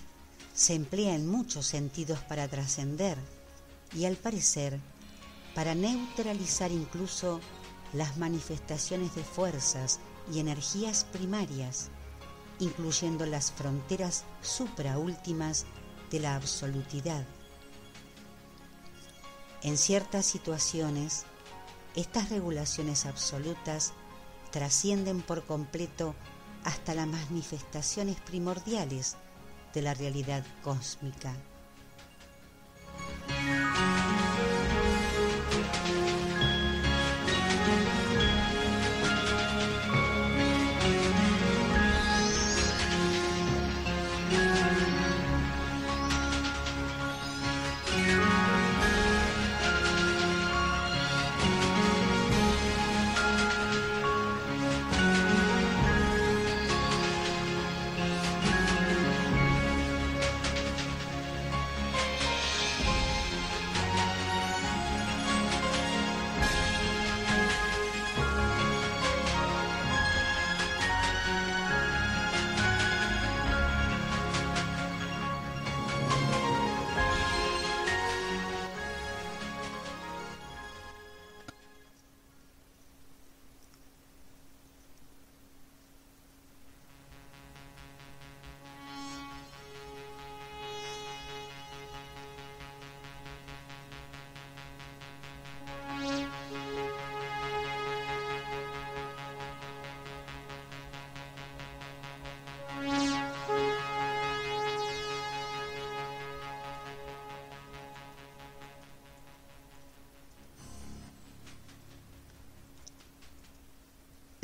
se 0.54 0.74
emplea 0.74 1.14
en 1.14 1.28
muchos 1.28 1.66
sentidos 1.66 2.20
para 2.20 2.46
trascender 2.46 3.18
y 3.94 4.04
al 4.04 4.16
parecer 4.16 4.78
para 5.54 5.74
neutralizar 5.74 6.70
incluso 6.70 7.40
las 7.92 8.16
manifestaciones 8.16 9.14
de 9.16 9.24
fuerzas 9.24 9.98
y 10.32 10.40
energías 10.40 11.04
primarias, 11.04 11.90
incluyendo 12.58 13.26
las 13.26 13.52
fronteras 13.52 14.24
supraúltimas 14.42 15.66
de 16.10 16.20
la 16.20 16.34
absolutidad. 16.34 17.24
En 19.62 19.76
ciertas 19.76 20.26
situaciones, 20.26 21.24
estas 21.96 22.30
regulaciones 22.30 23.06
absolutas 23.06 23.92
trascienden 24.50 25.20
por 25.20 25.44
completo 25.44 26.14
hasta 26.64 26.94
las 26.94 27.06
manifestaciones 27.06 28.20
primordiales 28.20 29.16
de 29.74 29.82
la 29.82 29.94
realidad 29.94 30.44
cósmica. 30.62 31.34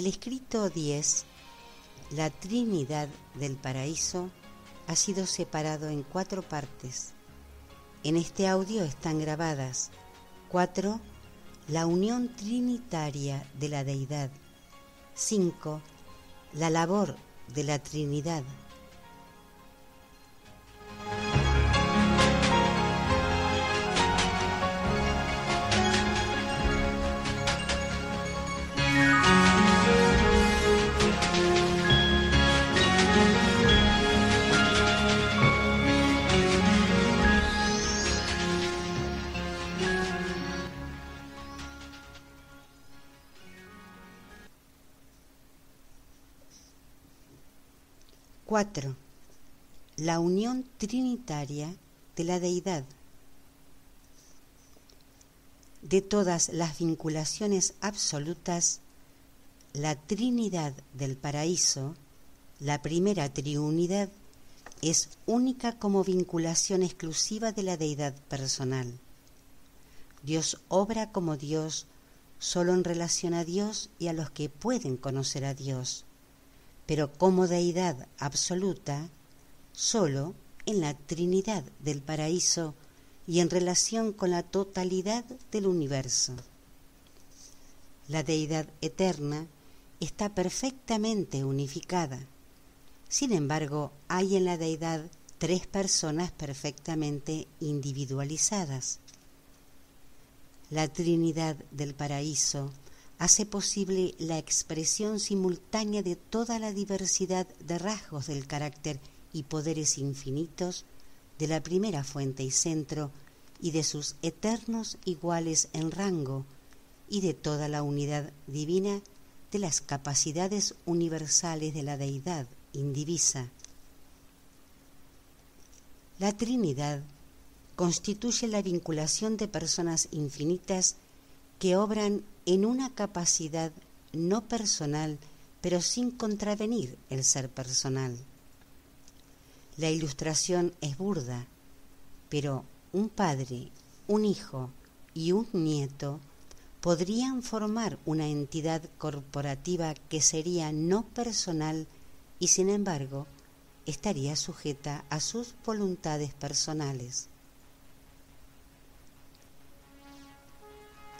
El 0.00 0.06
escrito 0.06 0.70
10, 0.70 1.26
la 2.12 2.30
Trinidad 2.30 3.06
del 3.34 3.56
Paraíso, 3.56 4.30
ha 4.86 4.96
sido 4.96 5.26
separado 5.26 5.90
en 5.90 6.04
cuatro 6.04 6.40
partes. 6.40 7.12
En 8.02 8.16
este 8.16 8.48
audio 8.48 8.82
están 8.82 9.20
grabadas 9.20 9.90
4. 10.48 10.98
La 11.68 11.84
unión 11.84 12.34
trinitaria 12.34 13.46
de 13.58 13.68
la 13.68 13.84
deidad. 13.84 14.30
5. 15.16 15.82
La 16.54 16.70
labor 16.70 17.14
de 17.48 17.64
la 17.64 17.78
Trinidad. 17.78 18.42
4. 48.60 48.94
La 49.96 50.20
unión 50.20 50.66
trinitaria 50.76 51.74
de 52.14 52.24
la 52.24 52.38
deidad. 52.38 52.84
De 55.80 56.02
todas 56.02 56.50
las 56.50 56.78
vinculaciones 56.78 57.72
absolutas, 57.80 58.80
la 59.72 59.94
Trinidad 59.96 60.74
del 60.92 61.16
Paraíso, 61.16 61.94
la 62.58 62.82
primera 62.82 63.32
triunidad, 63.32 64.10
es 64.82 65.08
única 65.24 65.78
como 65.78 66.04
vinculación 66.04 66.82
exclusiva 66.82 67.52
de 67.52 67.62
la 67.62 67.78
deidad 67.78 68.14
personal. 68.28 68.92
Dios 70.22 70.60
obra 70.68 71.12
como 71.12 71.38
Dios 71.38 71.86
solo 72.38 72.74
en 72.74 72.84
relación 72.84 73.32
a 73.32 73.46
Dios 73.46 73.88
y 73.98 74.08
a 74.08 74.12
los 74.12 74.28
que 74.30 74.50
pueden 74.50 74.98
conocer 74.98 75.46
a 75.46 75.54
Dios 75.54 76.04
pero 76.90 77.12
como 77.12 77.46
deidad 77.46 78.08
absoluta 78.18 79.10
solo 79.70 80.34
en 80.66 80.80
la 80.80 80.94
Trinidad 80.94 81.62
del 81.78 82.02
paraíso 82.02 82.74
y 83.28 83.38
en 83.38 83.48
relación 83.48 84.12
con 84.12 84.32
la 84.32 84.42
totalidad 84.42 85.24
del 85.52 85.68
universo. 85.68 86.34
La 88.08 88.24
deidad 88.24 88.66
eterna 88.80 89.46
está 90.00 90.34
perfectamente 90.34 91.44
unificada. 91.44 92.18
Sin 93.08 93.34
embargo, 93.34 93.92
hay 94.08 94.34
en 94.34 94.44
la 94.44 94.56
deidad 94.56 95.08
tres 95.38 95.68
personas 95.68 96.32
perfectamente 96.32 97.46
individualizadas. 97.60 98.98
La 100.70 100.88
Trinidad 100.88 101.54
del 101.70 101.94
paraíso 101.94 102.72
hace 103.20 103.44
posible 103.44 104.14
la 104.18 104.38
expresión 104.38 105.20
simultánea 105.20 106.02
de 106.02 106.16
toda 106.16 106.58
la 106.58 106.72
diversidad 106.72 107.46
de 107.58 107.78
rasgos 107.78 108.28
del 108.28 108.46
carácter 108.46 108.98
y 109.34 109.42
poderes 109.42 109.98
infinitos 109.98 110.86
de 111.38 111.46
la 111.46 111.62
primera 111.62 112.02
fuente 112.02 112.42
y 112.42 112.50
centro 112.50 113.10
y 113.60 113.72
de 113.72 113.84
sus 113.84 114.16
eternos 114.22 114.96
iguales 115.04 115.68
en 115.74 115.90
rango 115.90 116.46
y 117.10 117.20
de 117.20 117.34
toda 117.34 117.68
la 117.68 117.82
unidad 117.82 118.32
divina 118.46 119.02
de 119.52 119.58
las 119.58 119.82
capacidades 119.82 120.74
universales 120.86 121.74
de 121.74 121.82
la 121.82 121.98
deidad 121.98 122.46
indivisa. 122.72 123.50
La 126.18 126.34
Trinidad 126.34 127.02
constituye 127.76 128.48
la 128.48 128.62
vinculación 128.62 129.36
de 129.36 129.46
personas 129.46 130.08
infinitas 130.10 130.96
que 131.58 131.76
obran 131.76 132.22
en 132.46 132.64
una 132.64 132.94
capacidad 132.94 133.72
no 134.12 134.42
personal, 134.42 135.18
pero 135.60 135.80
sin 135.80 136.10
contravenir 136.10 136.98
el 137.10 137.24
ser 137.24 137.48
personal. 137.48 138.18
La 139.76 139.90
ilustración 139.90 140.74
es 140.80 140.98
burda, 140.98 141.46
pero 142.28 142.64
un 142.92 143.08
padre, 143.08 143.70
un 144.08 144.24
hijo 144.24 144.70
y 145.14 145.32
un 145.32 145.48
nieto 145.52 146.20
podrían 146.80 147.42
formar 147.42 147.98
una 148.04 148.26
entidad 148.26 148.82
corporativa 148.98 149.94
que 150.08 150.20
sería 150.20 150.72
no 150.72 151.04
personal 151.04 151.86
y 152.38 152.48
sin 152.48 152.68
embargo 152.68 153.26
estaría 153.86 154.36
sujeta 154.36 155.04
a 155.08 155.20
sus 155.20 155.54
voluntades 155.64 156.34
personales. 156.34 157.29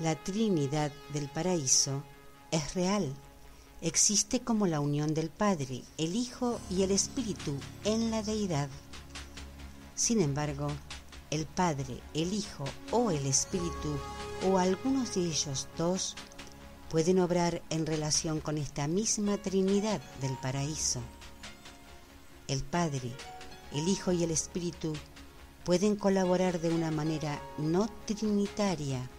La 0.01 0.15
Trinidad 0.15 0.91
del 1.13 1.29
Paraíso 1.29 2.03
es 2.51 2.73
real, 2.73 3.15
existe 3.83 4.41
como 4.41 4.67
la 4.67 4.81
unión 4.81 5.13
del 5.13 5.29
Padre, 5.29 5.83
el 5.99 6.17
Hijo 6.17 6.59
y 6.71 6.85
el 6.85 6.91
Espíritu 6.91 7.55
en 7.85 8.11
la 8.11 8.23
deidad. 8.23 8.71
Sin 9.95 10.23
embargo, 10.23 10.69
el 11.31 11.45
Padre, 11.45 12.01
el 12.15 12.33
Hijo 12.33 12.65
o 12.93 13.11
el 13.11 13.27
Espíritu 13.27 13.95
o 14.51 14.57
algunos 14.57 15.17
de 15.17 15.27
ellos 15.27 15.69
dos 15.77 16.17
pueden 16.89 17.21
obrar 17.21 17.61
en 17.69 17.85
relación 17.85 18.41
con 18.41 18.57
esta 18.57 18.89
misma 18.89 19.37
Trinidad 19.37 20.01
del 20.23 20.35
paraíso. 20.39 21.03
El 22.49 22.63
Padre, 22.63 23.13
el 23.75 23.87
Hijo 23.87 24.13
y 24.13 24.25
el 24.25 24.31
Espíritu 24.31 24.95
pueden 25.63 25.95
colaborar 25.95 26.59
de 26.59 26.71
una 26.71 26.91
manera 26.91 27.39
no 27.59 27.87
trinitaria 28.07 29.11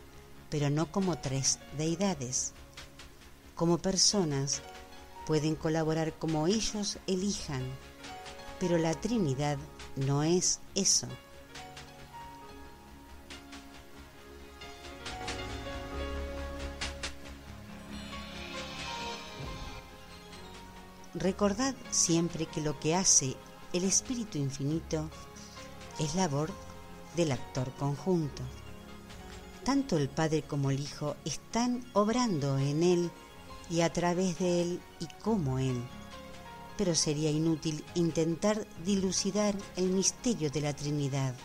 pero 0.52 0.70
no 0.70 0.92
como 0.92 1.18
tres 1.18 1.58
deidades. 1.78 2.52
Como 3.56 3.80
personas 3.80 4.62
pueden 5.26 5.56
colaborar 5.56 6.14
como 6.14 6.46
ellos 6.46 7.00
elijan, 7.08 7.64
pero 8.60 8.78
la 8.78 8.94
Trinidad 8.94 9.58
no 9.96 10.24
es 10.24 10.60
eso. 10.76 11.08
Recordad 21.14 21.76
siempre 21.92 22.46
que 22.46 22.62
lo 22.62 22.80
que 22.80 22.96
hace 22.96 23.36
el 23.74 23.86
Espíritu 23.86 24.38
Infinito 24.38 25.10
es 26.00 26.16
labor 26.16 26.52
del 27.16 27.32
actor 27.32 27.72
conjunto 27.74 28.44
tanto 29.64 29.98
el 29.98 30.10
Padre 30.10 30.44
como 30.44 30.72
el 30.72 30.80
Hijo 30.80 31.16
están 31.26 31.84
obrando 31.94 32.58
en 32.58 32.84
Él 32.84 33.12
y 33.70 33.82
a 33.82 33.92
través 33.92 34.40
de 34.40 34.62
Él 34.62 34.82
y 35.00 35.08
como 35.22 35.60
Él. 35.60 35.82
Pero 36.78 36.96
sería 36.96 37.32
inútil 37.32 37.84
intentar 37.96 38.66
dilucidar 38.86 39.56
el 39.76 39.90
misterio 39.90 40.50
de 40.50 40.62
la 40.62 40.74
Trinidad, 40.74 41.36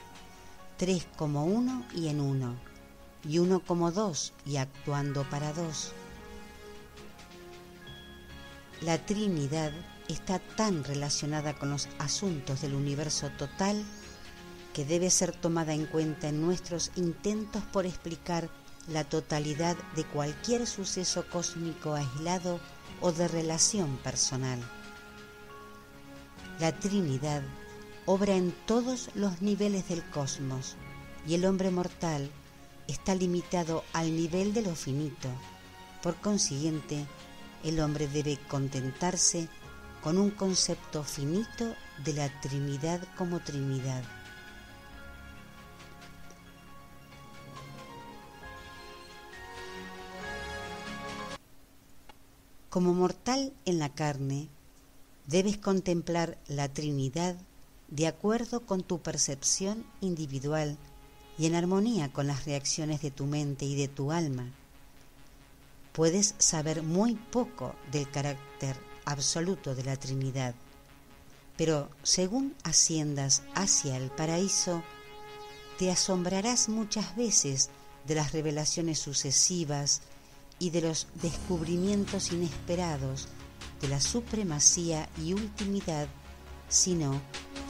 tres 0.76 1.06
como 1.16 1.44
uno 1.44 1.84
y 1.94 2.08
en 2.08 2.20
uno, 2.20 2.56
y 3.28 3.38
uno 3.38 3.60
como 3.60 3.92
dos 3.92 4.32
y 4.44 4.56
actuando 4.56 5.28
para 5.28 5.52
dos. 5.52 5.92
La 8.82 8.98
Trinidad 9.04 9.72
está 10.08 10.38
tan 10.38 10.84
relacionada 10.84 11.54
con 11.58 11.70
los 11.70 11.88
asuntos 11.98 12.60
del 12.60 12.74
universo 12.74 13.30
total 13.30 13.84
que 14.76 14.84
debe 14.84 15.08
ser 15.08 15.32
tomada 15.32 15.72
en 15.72 15.86
cuenta 15.86 16.28
en 16.28 16.42
nuestros 16.42 16.90
intentos 16.96 17.62
por 17.72 17.86
explicar 17.86 18.50
la 18.88 19.04
totalidad 19.04 19.74
de 19.94 20.04
cualquier 20.04 20.66
suceso 20.66 21.24
cósmico 21.32 21.94
aislado 21.94 22.60
o 23.00 23.10
de 23.10 23.26
relación 23.26 23.96
personal. 23.96 24.58
La 26.60 26.78
Trinidad 26.78 27.40
obra 28.04 28.34
en 28.34 28.52
todos 28.66 29.08
los 29.14 29.40
niveles 29.40 29.88
del 29.88 30.04
cosmos 30.10 30.76
y 31.26 31.32
el 31.32 31.46
hombre 31.46 31.70
mortal 31.70 32.30
está 32.86 33.14
limitado 33.14 33.82
al 33.94 34.14
nivel 34.14 34.52
de 34.52 34.60
lo 34.60 34.74
finito. 34.74 35.30
Por 36.02 36.16
consiguiente, 36.16 37.06
el 37.64 37.80
hombre 37.80 38.08
debe 38.08 38.38
contentarse 38.46 39.48
con 40.02 40.18
un 40.18 40.30
concepto 40.32 41.02
finito 41.02 41.74
de 42.04 42.12
la 42.12 42.40
Trinidad 42.42 43.00
como 43.16 43.40
Trinidad. 43.40 44.04
Como 52.70 52.92
mortal 52.92 53.52
en 53.64 53.78
la 53.78 53.88
carne, 53.90 54.48
debes 55.26 55.56
contemplar 55.56 56.36
la 56.48 56.68
Trinidad 56.68 57.36
de 57.88 58.06
acuerdo 58.06 58.60
con 58.60 58.82
tu 58.82 59.00
percepción 59.00 59.84
individual 60.00 60.76
y 61.38 61.46
en 61.46 61.54
armonía 61.54 62.12
con 62.12 62.26
las 62.26 62.44
reacciones 62.44 63.02
de 63.02 63.10
tu 63.10 63.26
mente 63.26 63.64
y 63.64 63.76
de 63.76 63.88
tu 63.88 64.10
alma. 64.10 64.50
Puedes 65.92 66.34
saber 66.38 66.82
muy 66.82 67.14
poco 67.14 67.74
del 67.92 68.10
carácter 68.10 68.76
absoluto 69.04 69.74
de 69.74 69.84
la 69.84 69.96
Trinidad. 69.96 70.54
Pero 71.56 71.88
según 72.02 72.54
asciendas 72.64 73.42
hacia 73.54 73.96
el 73.96 74.10
paraíso, 74.10 74.82
te 75.78 75.90
asombrarás 75.90 76.68
muchas 76.68 77.16
veces 77.16 77.70
de 78.06 78.14
las 78.14 78.32
revelaciones 78.32 78.98
sucesivas 78.98 80.02
y 80.58 80.70
de 80.70 80.80
los 80.80 81.08
descubrimientos 81.14 82.32
inesperados 82.32 83.28
de 83.80 83.88
la 83.88 84.00
supremacía 84.00 85.08
y 85.22 85.34
ultimidad, 85.34 86.08
sino 86.68 87.20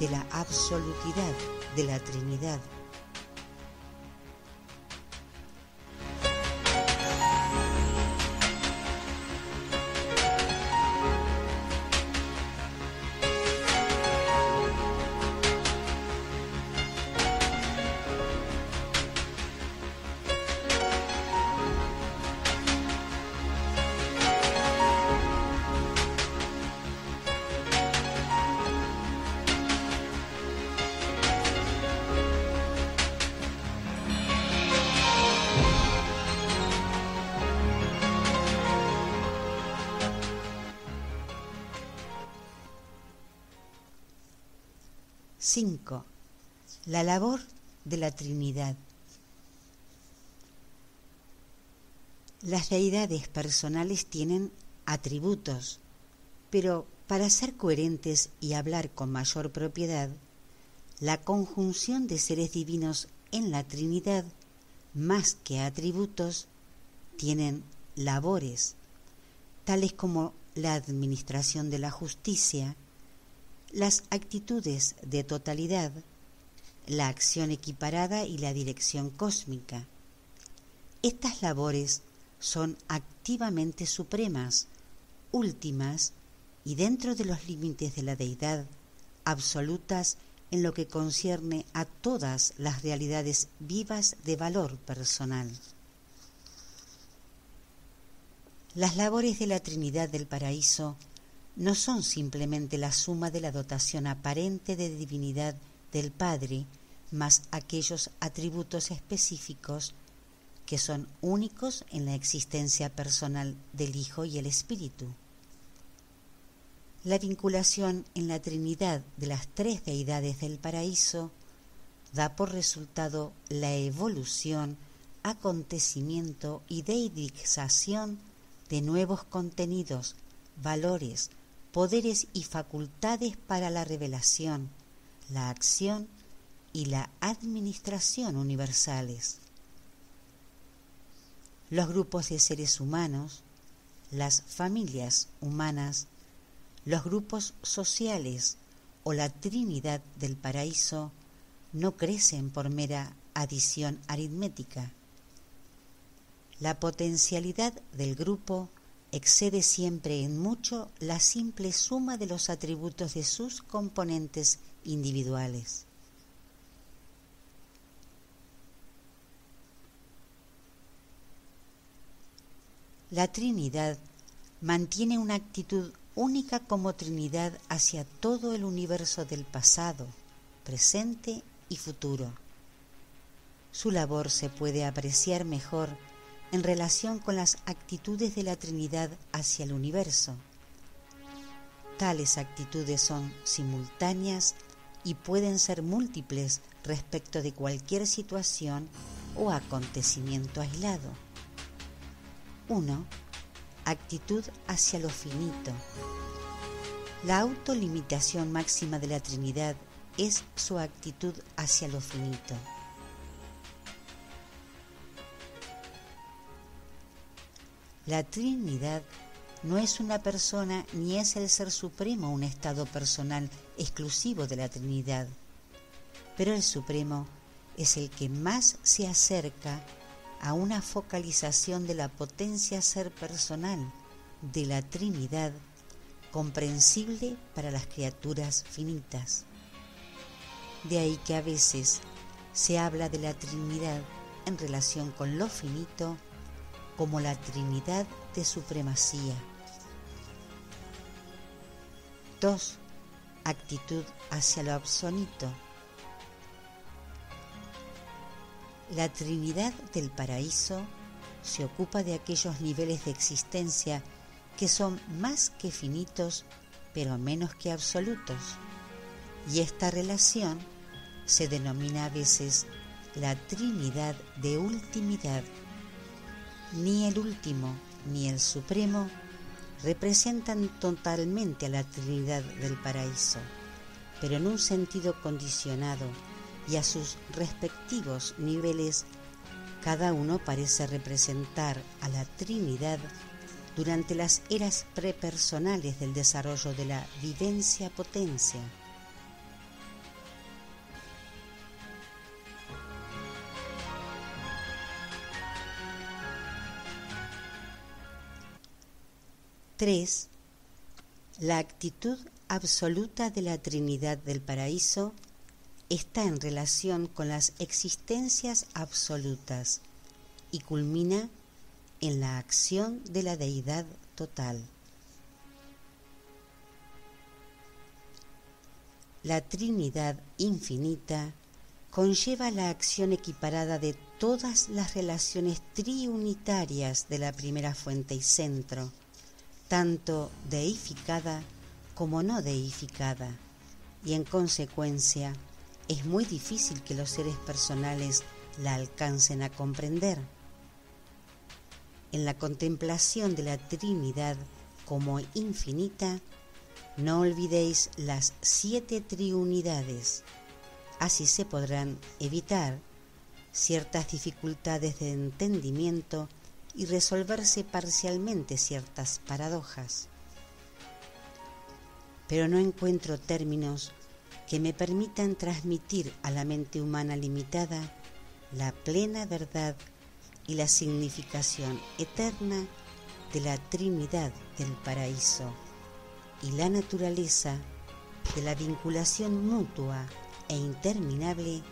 de 0.01 0.11
la 0.11 0.27
absolutidad 0.31 1.33
de 1.75 1.85
la 1.85 1.99
Trinidad. 1.99 2.61
La 46.97 47.03
labor 47.03 47.41
de 47.85 47.99
la 47.99 48.11
Trinidad. 48.11 48.75
Las 52.41 52.71
deidades 52.71 53.29
personales 53.29 54.07
tienen 54.07 54.51
atributos, 54.87 55.79
pero 56.49 56.87
para 57.07 57.29
ser 57.29 57.53
coherentes 57.53 58.31
y 58.41 58.55
hablar 58.55 58.89
con 58.89 59.13
mayor 59.13 59.53
propiedad, 59.53 60.09
la 60.99 61.21
conjunción 61.21 62.07
de 62.07 62.19
seres 62.19 62.53
divinos 62.53 63.09
en 63.31 63.51
la 63.51 63.63
Trinidad, 63.63 64.25
más 64.95 65.35
que 65.35 65.61
atributos, 65.61 66.47
tienen 67.19 67.63
labores, 67.95 68.75
tales 69.67 69.93
como 69.93 70.33
la 70.55 70.73
administración 70.73 71.69
de 71.69 71.79
la 71.79 71.91
justicia, 71.91 72.75
las 73.71 74.05
actitudes 74.09 74.97
de 75.03 75.25
totalidad, 75.25 75.93
la 76.87 77.09
acción 77.09 77.51
equiparada 77.51 78.25
y 78.25 78.39
la 78.39 78.53
dirección 78.53 79.11
cósmica. 79.11 79.87
Estas 81.03 81.43
labores 81.43 82.03
son 82.39 82.77
activamente 82.89 83.87
supremas, 83.87 84.69
últimas 85.33 86.13
y 86.65 86.75
dentro 86.75 87.15
de 87.15 87.25
los 87.25 87.47
límites 87.47 87.95
de 87.95 88.03
la 88.03 88.17
deidad, 88.17 88.67
absolutas 89.25 90.17
en 90.51 90.63
lo 90.63 90.73
que 90.75 90.87
concierne 90.87 91.67
a 91.73 91.85
todas 91.85 92.55
las 92.59 92.83
realidades 92.83 93.49
vivas 93.59 94.17
de 94.25 94.37
valor 94.37 94.77
personal. 94.79 95.51
Las 98.75 98.97
labores 98.97 99.39
de 99.39 99.47
la 99.47 99.61
Trinidad 99.61 100.09
del 100.09 100.27
Paraíso 100.27 100.97
no 101.57 101.75
son 101.75 102.03
simplemente 102.03 102.79
la 102.79 102.93
suma 102.93 103.31
de 103.31 103.41
la 103.41 103.51
dotación 103.51 104.07
aparente 104.07 104.77
de 104.77 104.95
divinidad 104.95 105.57
del 105.93 106.11
Padre 106.11 106.67
más 107.11 107.43
aquellos 107.51 108.11
atributos 108.21 108.91
específicos 108.91 109.95
que 110.67 110.79
son 110.79 111.09
únicos 111.21 111.85
en 111.91 112.07
la 112.07 112.15
existencia 112.15 112.95
personal 112.95 113.57
del 113.73 113.95
Hijo 113.97 114.25
y 114.25 114.39
el 114.39 114.47
Espíritu. 114.47 115.07
La 117.05 117.19
vinculación 117.19 118.05
en 118.17 118.27
la 118.27 118.43
Trinidad 118.43 119.03
de 119.17 119.29
las 119.29 119.47
tres 119.47 119.85
deidades 119.85 120.41
del 120.41 120.59
paraíso 120.59 121.31
da 122.13 122.35
por 122.35 122.53
resultado 122.53 123.33
la 123.49 123.73
evolución, 123.75 124.77
acontecimiento 125.23 126.63
y 126.69 126.83
deidización 126.83 128.19
de 128.69 128.83
nuevos 128.83 129.23
contenidos, 129.23 130.17
valores, 130.61 131.31
poderes 131.71 132.27
y 132.33 132.43
facultades 132.43 133.37
para 133.37 133.71
la 133.71 133.85
revelación, 133.85 134.71
la 135.29 135.51
acción 135.51 136.09
y 136.73 136.87
la 136.87 137.11
administración 137.21 138.37
universales. 138.37 139.39
Los 141.71 141.89
grupos 141.89 142.29
de 142.29 142.39
seres 142.39 142.81
humanos, 142.81 143.43
las 144.11 144.43
familias 144.43 145.29
humanas, 145.41 146.07
los 146.85 147.03
grupos 147.03 147.55
sociales 147.63 148.59
o 149.03 149.13
la 149.13 149.29
Trinidad 149.29 150.01
del 150.19 150.37
Paraíso 150.37 151.11
no 151.73 151.97
crecen 151.97 152.51
por 152.51 152.71
mera 152.71 153.17
adición 153.35 154.01
aritmética. 154.07 154.93
La 156.61 156.79
potencialidad 156.79 157.73
del 157.93 158.15
grupo 158.15 158.71
excede 159.13 159.63
siempre 159.63 160.23
en 160.23 160.39
mucho 160.39 160.91
la 161.01 161.21
simple 161.21 161.73
suma 161.73 162.17
de 162.17 162.27
los 162.27 162.49
atributos 162.49 163.15
de 163.15 163.25
sus 163.25 163.63
componentes 163.63 164.61
individuales. 164.87 165.85
La 173.11 173.29
Trinidad 173.29 173.99
mantiene 174.61 175.19
una 175.19 175.35
actitud 175.35 175.93
única 176.17 176.59
como 176.61 176.95
Trinidad 176.95 177.53
hacia 177.69 178.05
todo 178.05 178.53
el 178.53 178.65
universo 178.65 179.25
del 179.25 179.45
pasado, 179.45 180.07
presente 180.65 181.43
y 181.69 181.77
futuro. 181.77 182.33
Su 183.71 183.91
labor 183.91 184.31
se 184.31 184.49
puede 184.49 184.85
apreciar 184.85 185.45
mejor 185.45 185.89
en 186.51 186.63
relación 186.63 187.19
con 187.19 187.37
las 187.37 187.59
actitudes 187.67 188.35
de 188.35 188.43
la 188.43 188.57
Trinidad 188.57 189.11
hacia 189.33 189.65
el 189.65 189.73
universo. 189.73 190.35
Tales 191.99 192.39
actitudes 192.39 193.01
son 193.01 193.33
simultáneas 193.45 194.55
y 195.07 195.15
pueden 195.15 195.61
ser 195.61 195.83
múltiples 195.83 196.63
respecto 196.83 197.41
de 197.41 197.53
cualquier 197.53 198.09
situación 198.09 198.89
o 199.37 199.53
acontecimiento 199.53 200.61
aislado. 200.61 201.13
1. 202.69 203.05
Actitud 203.85 204.43
hacia 204.67 204.99
lo 204.99 205.09
finito. 205.09 205.71
La 207.23 207.39
autolimitación 207.39 208.51
máxima 208.51 208.99
de 208.99 209.07
la 209.07 209.21
Trinidad 209.21 209.77
es 210.19 210.43
su 210.57 210.77
actitud 210.77 211.35
hacia 211.57 211.87
lo 211.87 212.01
finito. 212.01 212.57
La 218.07 218.25
Trinidad 218.25 219.03
no 219.63 219.79
es 219.79 220.01
una 220.01 220.23
persona 220.23 220.87
ni 220.93 221.19
es 221.19 221.37
el 221.37 221.49
Ser 221.49 221.71
Supremo 221.71 222.31
un 222.31 222.43
estado 222.43 222.87
personal 222.87 223.51
exclusivo 223.79 224.47
de 224.47 224.57
la 224.57 224.69
Trinidad, 224.69 225.27
pero 226.37 226.53
el 226.53 226.63
Supremo 226.63 227.27
es 227.77 227.97
el 227.97 228.11
que 228.11 228.29
más 228.29 228.79
se 228.83 229.07
acerca 229.07 229.83
a 230.41 230.53
una 230.53 230.83
focalización 230.83 231.87
de 231.87 231.95
la 231.95 232.09
potencia 232.09 232.83
ser 232.83 233.11
personal 233.11 233.79
de 234.43 234.67
la 234.67 234.83
Trinidad 234.83 235.53
comprensible 236.31 237.37
para 237.55 237.71
las 237.71 237.87
criaturas 237.87 238.65
finitas. 238.69 239.45
De 240.85 240.99
ahí 240.99 241.19
que 241.25 241.35
a 241.35 241.41
veces 241.41 242.01
se 242.53 242.79
habla 242.79 243.09
de 243.09 243.19
la 243.19 243.35
Trinidad 243.35 244.01
en 244.45 244.59
relación 244.59 245.11
con 245.13 245.39
lo 245.39 245.49
finito 245.49 246.17
como 246.97 247.21
la 247.21 247.35
Trinidad 247.35 248.07
de 248.35 248.45
supremacía. 248.45 249.35
2. 252.41 252.79
Actitud 253.45 254.05
hacia 254.31 254.63
lo 254.63 254.73
absoluto. 254.73 255.53
La 258.95 259.09
Trinidad 259.09 259.73
del 259.93 260.11
paraíso 260.11 260.81
se 261.43 261.65
ocupa 261.65 262.03
de 262.03 262.15
aquellos 262.15 262.61
niveles 262.61 263.05
de 263.05 263.11
existencia 263.11 264.03
que 264.57 264.69
son 264.69 265.01
más 265.19 265.51
que 265.51 265.71
finitos, 265.71 266.45
pero 266.95 267.19
menos 267.19 267.55
que 267.55 267.73
absolutos. 267.73 268.57
Y 269.53 269.61
esta 269.61 269.91
relación 269.91 270.59
se 271.25 271.49
denomina 271.49 272.07
a 272.07 272.11
veces 272.11 272.67
la 273.15 273.35
Trinidad 273.35 274.15
de 274.37 274.59
ultimidad 274.59 275.43
ni 276.77 277.07
el 277.07 277.19
último 277.19 277.75
ni 278.13 278.29
el 278.29 278.39
supremo 278.41 279.09
representan 279.83 280.69
totalmente 280.81 281.67
a 281.67 281.69
la 281.69 281.85
Trinidad 281.85 282.43
del 282.43 282.77
Paraíso, 282.81 283.39
pero 284.21 284.37
en 284.37 284.47
un 284.47 284.59
sentido 284.59 285.21
condicionado 285.23 286.07
y 286.69 286.77
a 286.77 286.83
sus 286.83 287.17
respectivos 287.35 288.35
niveles, 288.39 289.05
cada 289.83 290.13
uno 290.13 290.39
parece 290.39 290.87
representar 290.87 291.81
a 292.01 292.09
la 292.09 292.25
Trinidad 292.25 292.99
durante 293.77 294.15
las 294.15 294.43
eras 294.49 294.87
prepersonales 294.95 296.01
del 296.01 296.15
desarrollo 296.15 296.73
de 296.75 296.87
la 296.87 297.07
vivencia 297.23 297.91
potencia. 297.91 298.61
3. 309.77 310.29
La 311.41 311.59
actitud 311.59 312.17
absoluta 312.49 313.29
de 313.29 313.43
la 313.43 313.59
Trinidad 313.59 314.17
del 314.17 314.41
Paraíso 314.41 315.13
está 315.91 316.25
en 316.25 316.41
relación 316.41 317.09
con 317.09 317.29
las 317.29 317.53
existencias 317.59 318.69
absolutas 318.73 319.83
y 320.51 320.61
culmina 320.61 321.29
en 322.01 322.21
la 322.21 322.39
acción 322.39 323.05
de 323.05 323.23
la 323.23 323.37
deidad 323.37 323.85
total. 324.15 324.65
La 329.23 329.43
Trinidad 329.43 330.19
infinita 330.39 331.35
conlleva 331.91 332.51
la 332.51 332.71
acción 332.71 333.13
equiparada 333.13 333.79
de 333.79 333.95
todas 334.19 334.71
las 334.71 334.95
relaciones 334.95 335.61
triunitarias 335.75 337.11
de 337.11 337.19
la 337.19 337.33
primera 337.33 337.75
fuente 337.75 338.15
y 338.15 338.23
centro 338.23 338.91
tanto 339.69 340.31
deificada 340.49 341.43
como 341.95 342.23
no 342.23 342.43
deificada, 342.43 343.35
y 344.05 344.15
en 344.15 344.25
consecuencia 344.25 345.33
es 345.89 346.05
muy 346.05 346.25
difícil 346.25 346.83
que 346.83 346.95
los 346.95 347.11
seres 347.11 347.37
personales 347.37 348.23
la 348.63 348.75
alcancen 348.75 349.43
a 349.43 349.51
comprender. 349.51 350.19
En 352.13 352.25
la 352.25 352.35
contemplación 352.35 353.35
de 353.35 353.43
la 353.43 353.59
Trinidad 353.59 354.37
como 354.85 355.21
infinita, 355.35 356.21
no 356.97 357.21
olvidéis 357.21 357.91
las 357.97 358.33
siete 358.41 359.01
triunidades, 359.01 360.23
así 361.01 361.27
se 361.27 361.45
podrán 361.45 361.99
evitar 362.21 362.79
ciertas 363.53 364.11
dificultades 364.11 364.99
de 365.01 365.13
entendimiento 365.13 366.29
y 366.77 366.85
resolverse 366.85 367.65
parcialmente 367.65 368.59
ciertas 368.59 369.21
paradojas. 369.27 370.09
Pero 372.29 372.49
no 372.49 372.59
encuentro 372.59 373.19
términos 373.19 373.93
que 374.47 374.61
me 374.61 374.73
permitan 374.73 375.35
transmitir 375.35 376.13
a 376.23 376.31
la 376.31 376.45
mente 376.45 376.81
humana 376.81 377.17
limitada 377.17 377.81
la 378.53 378.73
plena 378.73 379.27
verdad 379.27 379.75
y 380.47 380.55
la 380.55 380.69
significación 380.69 381.81
eterna 381.99 382.67
de 383.33 383.41
la 383.41 383.57
Trinidad 383.57 384.33
del 384.59 384.73
paraíso 384.85 385.53
y 386.43 386.53
la 386.53 386.69
naturaleza 386.69 387.57
de 388.35 388.43
la 388.43 388.55
vinculación 388.55 389.47
mutua 389.47 390.07
e 390.49 390.57
interminable 390.57 391.63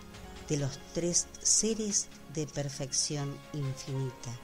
de 0.48 0.56
los 0.56 0.78
tres 0.92 1.26
seres 1.42 2.08
de 2.34 2.46
perfección 2.46 3.36
infinita. 3.52 4.43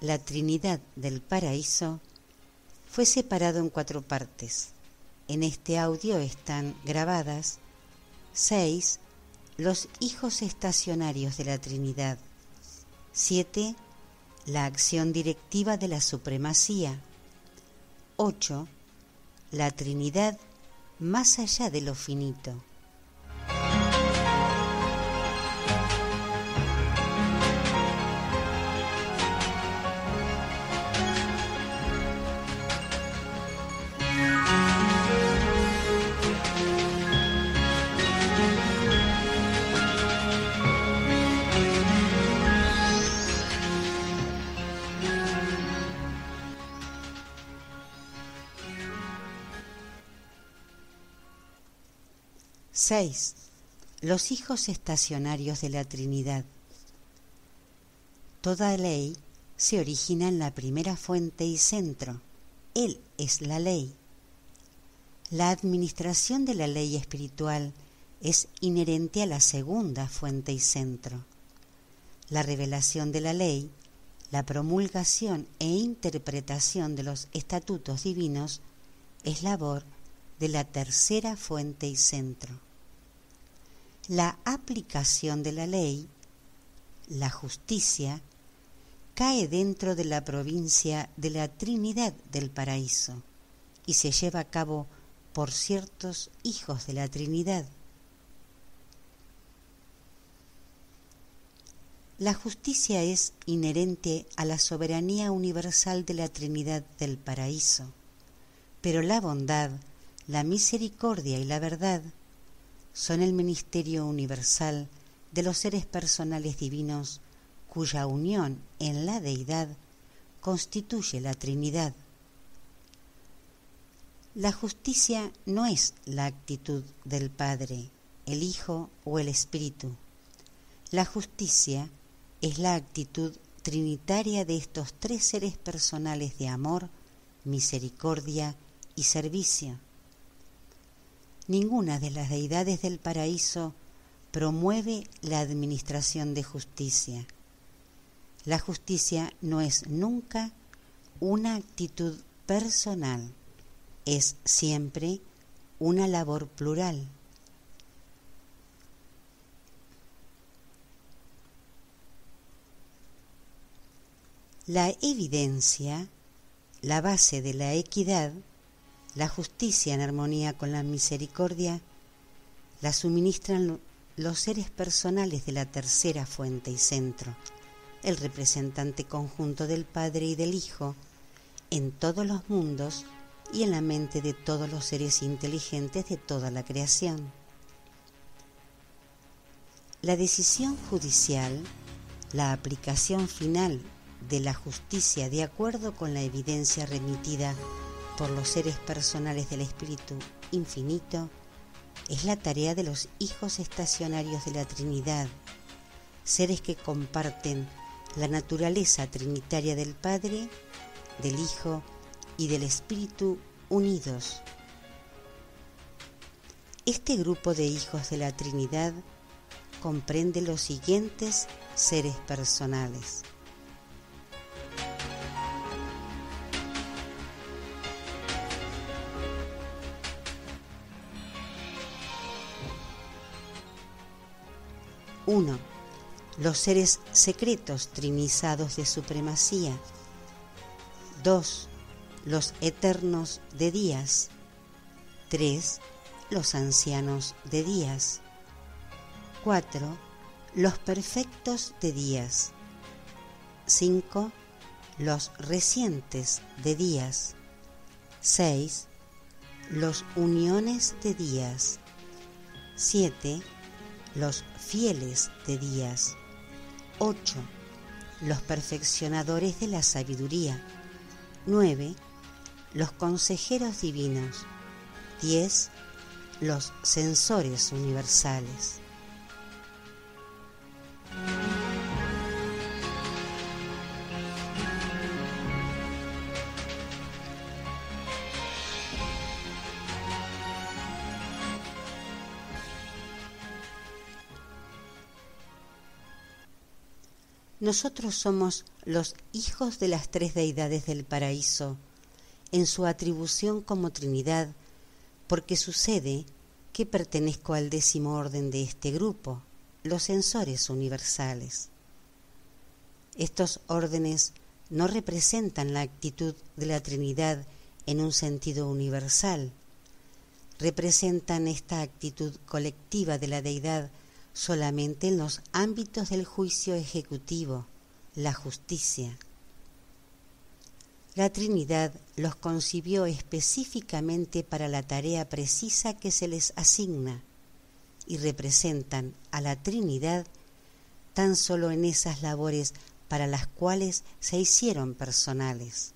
la 0.00 0.18
Trinidad 0.18 0.80
del 0.96 1.20
Paraíso 1.20 2.00
fue 2.90 3.04
separado 3.04 3.58
en 3.58 3.68
cuatro 3.68 4.00
partes. 4.02 4.70
En 5.28 5.42
este 5.42 5.78
audio 5.78 6.18
están 6.18 6.74
grabadas 6.84 7.58
seis 8.32 8.98
Los 9.58 9.88
hijos 10.00 10.40
estacionarios 10.40 11.36
de 11.36 11.44
la 11.44 11.58
Trinidad, 11.58 12.18
siete 13.12 13.74
La 14.46 14.64
acción 14.64 15.12
directiva 15.12 15.76
de 15.76 15.88
la 15.88 16.00
supremacía, 16.00 16.98
ocho 18.16 18.68
La 19.50 19.70
Trinidad 19.70 20.38
más 20.98 21.38
allá 21.38 21.70
de 21.70 21.80
lo 21.82 21.94
finito, 21.94 22.62
6. 52.90 53.34
Los 54.00 54.32
hijos 54.32 54.68
estacionarios 54.68 55.60
de 55.60 55.68
la 55.68 55.84
Trinidad. 55.84 56.44
Toda 58.40 58.76
ley 58.76 59.16
se 59.56 59.78
origina 59.78 60.26
en 60.26 60.40
la 60.40 60.52
primera 60.52 60.96
fuente 60.96 61.44
y 61.44 61.56
centro. 61.56 62.20
Él 62.74 62.98
es 63.16 63.42
la 63.42 63.60
ley. 63.60 63.94
La 65.30 65.50
administración 65.50 66.44
de 66.44 66.56
la 66.56 66.66
ley 66.66 66.96
espiritual 66.96 67.72
es 68.22 68.48
inherente 68.60 69.22
a 69.22 69.26
la 69.26 69.38
segunda 69.38 70.08
fuente 70.08 70.52
y 70.52 70.58
centro. 70.58 71.24
La 72.28 72.42
revelación 72.42 73.12
de 73.12 73.20
la 73.20 73.34
ley, 73.34 73.70
la 74.32 74.44
promulgación 74.44 75.46
e 75.60 75.68
interpretación 75.68 76.96
de 76.96 77.04
los 77.04 77.28
estatutos 77.34 78.02
divinos 78.02 78.62
es 79.22 79.44
labor 79.44 79.84
de 80.40 80.48
la 80.48 80.64
tercera 80.64 81.36
fuente 81.36 81.86
y 81.86 81.94
centro. 81.94 82.58
La 84.10 84.40
aplicación 84.44 85.44
de 85.44 85.52
la 85.52 85.68
ley, 85.68 86.08
la 87.06 87.30
justicia, 87.30 88.20
cae 89.14 89.46
dentro 89.46 89.94
de 89.94 90.04
la 90.04 90.24
provincia 90.24 91.08
de 91.16 91.30
la 91.30 91.46
Trinidad 91.46 92.12
del 92.32 92.50
Paraíso 92.50 93.22
y 93.86 93.94
se 93.94 94.10
lleva 94.10 94.40
a 94.40 94.50
cabo 94.50 94.88
por 95.32 95.52
ciertos 95.52 96.30
hijos 96.42 96.88
de 96.88 96.94
la 96.94 97.06
Trinidad. 97.06 97.64
La 102.18 102.34
justicia 102.34 103.04
es 103.04 103.32
inherente 103.46 104.26
a 104.34 104.44
la 104.44 104.58
soberanía 104.58 105.30
universal 105.30 106.04
de 106.04 106.14
la 106.14 106.28
Trinidad 106.28 106.82
del 106.98 107.16
Paraíso, 107.16 107.84
pero 108.80 109.02
la 109.02 109.20
bondad 109.20 109.70
la 110.26 110.44
misericordia 110.44 111.38
y 111.38 111.44
la 111.44 111.58
verdad 111.58 112.02
son 112.92 113.22
el 113.22 113.32
ministerio 113.32 114.06
universal 114.06 114.88
de 115.32 115.42
los 115.42 115.58
seres 115.58 115.86
personales 115.86 116.58
divinos 116.58 117.20
cuya 117.68 118.06
unión 118.06 118.60
en 118.78 119.06
la 119.06 119.20
deidad 119.20 119.68
constituye 120.40 121.20
la 121.20 121.34
Trinidad. 121.34 121.94
La 124.34 124.52
justicia 124.52 125.32
no 125.46 125.66
es 125.66 125.94
la 126.04 126.26
actitud 126.26 126.82
del 127.04 127.30
Padre, 127.30 127.90
el 128.26 128.42
Hijo 128.42 128.90
o 129.04 129.18
el 129.18 129.28
Espíritu. 129.28 129.94
La 130.90 131.04
justicia 131.04 131.88
es 132.40 132.58
la 132.58 132.74
actitud 132.74 133.36
trinitaria 133.62 134.44
de 134.44 134.56
estos 134.56 134.94
tres 134.94 135.24
seres 135.24 135.56
personales 135.56 136.38
de 136.38 136.48
amor, 136.48 136.88
misericordia 137.44 138.56
y 138.96 139.04
servicio 139.04 139.78
ninguna 141.50 141.98
de 141.98 142.10
las 142.10 142.30
deidades 142.30 142.80
del 142.82 143.00
paraíso 143.00 143.74
promueve 144.30 145.02
la 145.20 145.40
administración 145.40 146.32
de 146.32 146.44
justicia. 146.44 147.26
La 148.44 148.60
justicia 148.60 149.32
no 149.40 149.60
es 149.60 149.88
nunca 149.88 150.52
una 151.18 151.56
actitud 151.56 152.16
personal, 152.46 153.32
es 154.06 154.36
siempre 154.44 155.20
una 155.80 156.06
labor 156.06 156.46
plural. 156.46 157.08
La 164.68 164.94
evidencia, 165.02 166.06
la 166.80 167.00
base 167.00 167.42
de 167.42 167.54
la 167.54 167.74
equidad, 167.74 168.32
la 169.14 169.28
justicia 169.28 169.94
en 169.94 170.00
armonía 170.00 170.52
con 170.56 170.72
la 170.72 170.82
misericordia 170.82 171.80
la 172.80 172.92
suministran 172.92 173.80
los 174.16 174.38
seres 174.38 174.70
personales 174.70 175.46
de 175.46 175.52
la 175.52 175.66
tercera 175.66 176.26
fuente 176.26 176.70
y 176.70 176.78
centro, 176.78 177.34
el 178.02 178.16
representante 178.16 179.04
conjunto 179.04 179.66
del 179.66 179.84
Padre 179.84 180.26
y 180.26 180.34
del 180.34 180.54
Hijo, 180.54 180.94
en 181.70 181.92
todos 181.92 182.26
los 182.26 182.48
mundos 182.48 183.04
y 183.52 183.64
en 183.64 183.72
la 183.72 183.80
mente 183.80 184.22
de 184.22 184.32
todos 184.32 184.70
los 184.70 184.84
seres 184.84 185.22
inteligentes 185.22 186.08
de 186.08 186.16
toda 186.16 186.50
la 186.50 186.64
creación. 186.64 187.32
La 190.02 190.16
decisión 190.16 190.76
judicial, 190.88 191.62
la 192.32 192.52
aplicación 192.52 193.28
final 193.28 193.80
de 194.28 194.40
la 194.40 194.54
justicia 194.54 195.28
de 195.28 195.42
acuerdo 195.42 195.94
con 195.94 196.14
la 196.14 196.22
evidencia 196.22 196.86
remitida 196.86 197.54
por 198.20 198.28
los 198.28 198.48
seres 198.48 198.76
personales 198.76 199.48
del 199.48 199.62
Espíritu 199.62 200.14
Infinito 200.50 201.30
es 202.10 202.24
la 202.24 202.36
tarea 202.36 202.74
de 202.74 202.82
los 202.82 203.08
hijos 203.18 203.58
estacionarios 203.58 204.44
de 204.44 204.50
la 204.50 204.66
Trinidad, 204.66 205.26
seres 206.22 206.60
que 206.60 206.76
comparten 206.76 207.66
la 208.16 208.28
naturaleza 208.28 209.06
trinitaria 209.06 209.74
del 209.74 209.94
Padre, 209.94 210.50
del 211.22 211.38
Hijo 211.38 211.82
y 212.36 212.48
del 212.48 212.62
Espíritu 212.62 213.38
unidos. 213.70 214.42
Este 216.84 217.16
grupo 217.16 217.54
de 217.54 217.64
hijos 217.64 218.10
de 218.10 218.18
la 218.18 218.36
Trinidad 218.36 218.92
comprende 219.80 220.42
los 220.42 220.60
siguientes 220.60 221.46
seres 221.74 222.16
personales. 222.28 223.22
1. 235.30 235.58
Los 236.38 236.58
seres 236.58 236.98
secretos 237.12 237.88
trinizados 237.88 238.74
de 238.74 238.84
supremacía. 238.84 239.78
2. 241.22 241.68
Los 242.24 242.52
eternos 242.60 243.40
de 243.56 243.70
días. 243.70 244.30
3. 245.28 245.80
Los 246.30 246.56
ancianos 246.56 247.36
de 247.44 247.62
días. 247.62 248.22
4. 249.44 249.96
Los 250.56 250.78
perfectos 250.78 251.74
de 251.80 251.92
días. 251.92 252.50
5. 253.66 254.32
Los 254.98 255.30
recientes 255.38 256.42
de 256.64 256.74
días. 256.74 257.36
6. 258.20 258.88
Los 259.70 260.04
uniones 260.16 260.96
de 261.04 261.14
días. 261.14 261.78
7 262.74 263.40
los 264.14 264.44
fieles 264.58 265.30
de 265.46 265.58
días. 265.58 266.16
8. 266.98 267.36
Los 268.22 268.40
perfeccionadores 268.42 269.60
de 269.60 269.68
la 269.68 269.82
sabiduría. 269.82 270.62
9. 271.46 271.94
Los 272.74 272.92
consejeros 272.92 273.80
divinos. 273.80 274.44
10. 275.22 275.70
Los 276.40 276.72
censores 276.82 277.72
universales. 277.72 278.79
Nosotros 297.70 298.16
somos 298.16 298.64
los 298.84 299.14
hijos 299.32 299.78
de 299.78 299.86
las 299.86 300.10
tres 300.10 300.34
deidades 300.34 300.86
del 300.86 301.04
paraíso, 301.04 301.76
en 302.50 302.66
su 302.66 302.84
atribución 302.84 303.62
como 303.62 303.92
Trinidad, 303.92 304.48
porque 305.28 305.54
sucede 305.54 306.24
que 306.72 306.84
pertenezco 306.84 307.54
al 307.54 307.70
décimo 307.70 308.14
orden 308.14 308.50
de 308.50 308.64
este 308.64 308.90
grupo, 308.90 309.40
los 309.84 310.02
censores 310.02 310.68
universales. 310.68 311.68
Estos 313.16 313.60
órdenes 313.68 314.32
no 314.68 314.88
representan 314.88 315.72
la 315.72 315.82
actitud 315.82 316.34
de 316.56 316.66
la 316.66 316.80
Trinidad 316.80 317.46
en 317.86 318.00
un 318.00 318.10
sentido 318.10 318.68
universal, 318.68 319.52
representan 320.58 321.46
esta 321.46 321.82
actitud 321.82 322.34
colectiva 322.46 323.16
de 323.18 323.28
la 323.28 323.42
deidad 323.42 323.92
solamente 324.32 325.08
en 325.08 325.18
los 325.18 325.42
ámbitos 325.52 326.10
del 326.10 326.24
juicio 326.24 326.74
ejecutivo, 326.74 327.66
la 328.14 328.32
justicia. 328.32 329.18
La 331.14 331.30
Trinidad 331.30 331.92
los 332.16 332.36
concibió 332.36 333.06
específicamente 333.06 334.44
para 334.44 334.68
la 334.68 334.82
tarea 334.82 335.28
precisa 335.28 335.94
que 335.94 336.10
se 336.10 336.28
les 336.28 336.52
asigna 336.56 337.22
y 338.06 338.18
representan 338.18 339.14
a 339.30 339.40
la 339.40 339.56
Trinidad 339.56 340.26
tan 341.14 341.36
solo 341.36 341.70
en 341.70 341.84
esas 341.84 342.22
labores 342.22 342.74
para 343.08 343.26
las 343.26 343.48
cuales 343.48 344.04
se 344.20 344.38
hicieron 344.38 344.94
personales. 344.94 345.94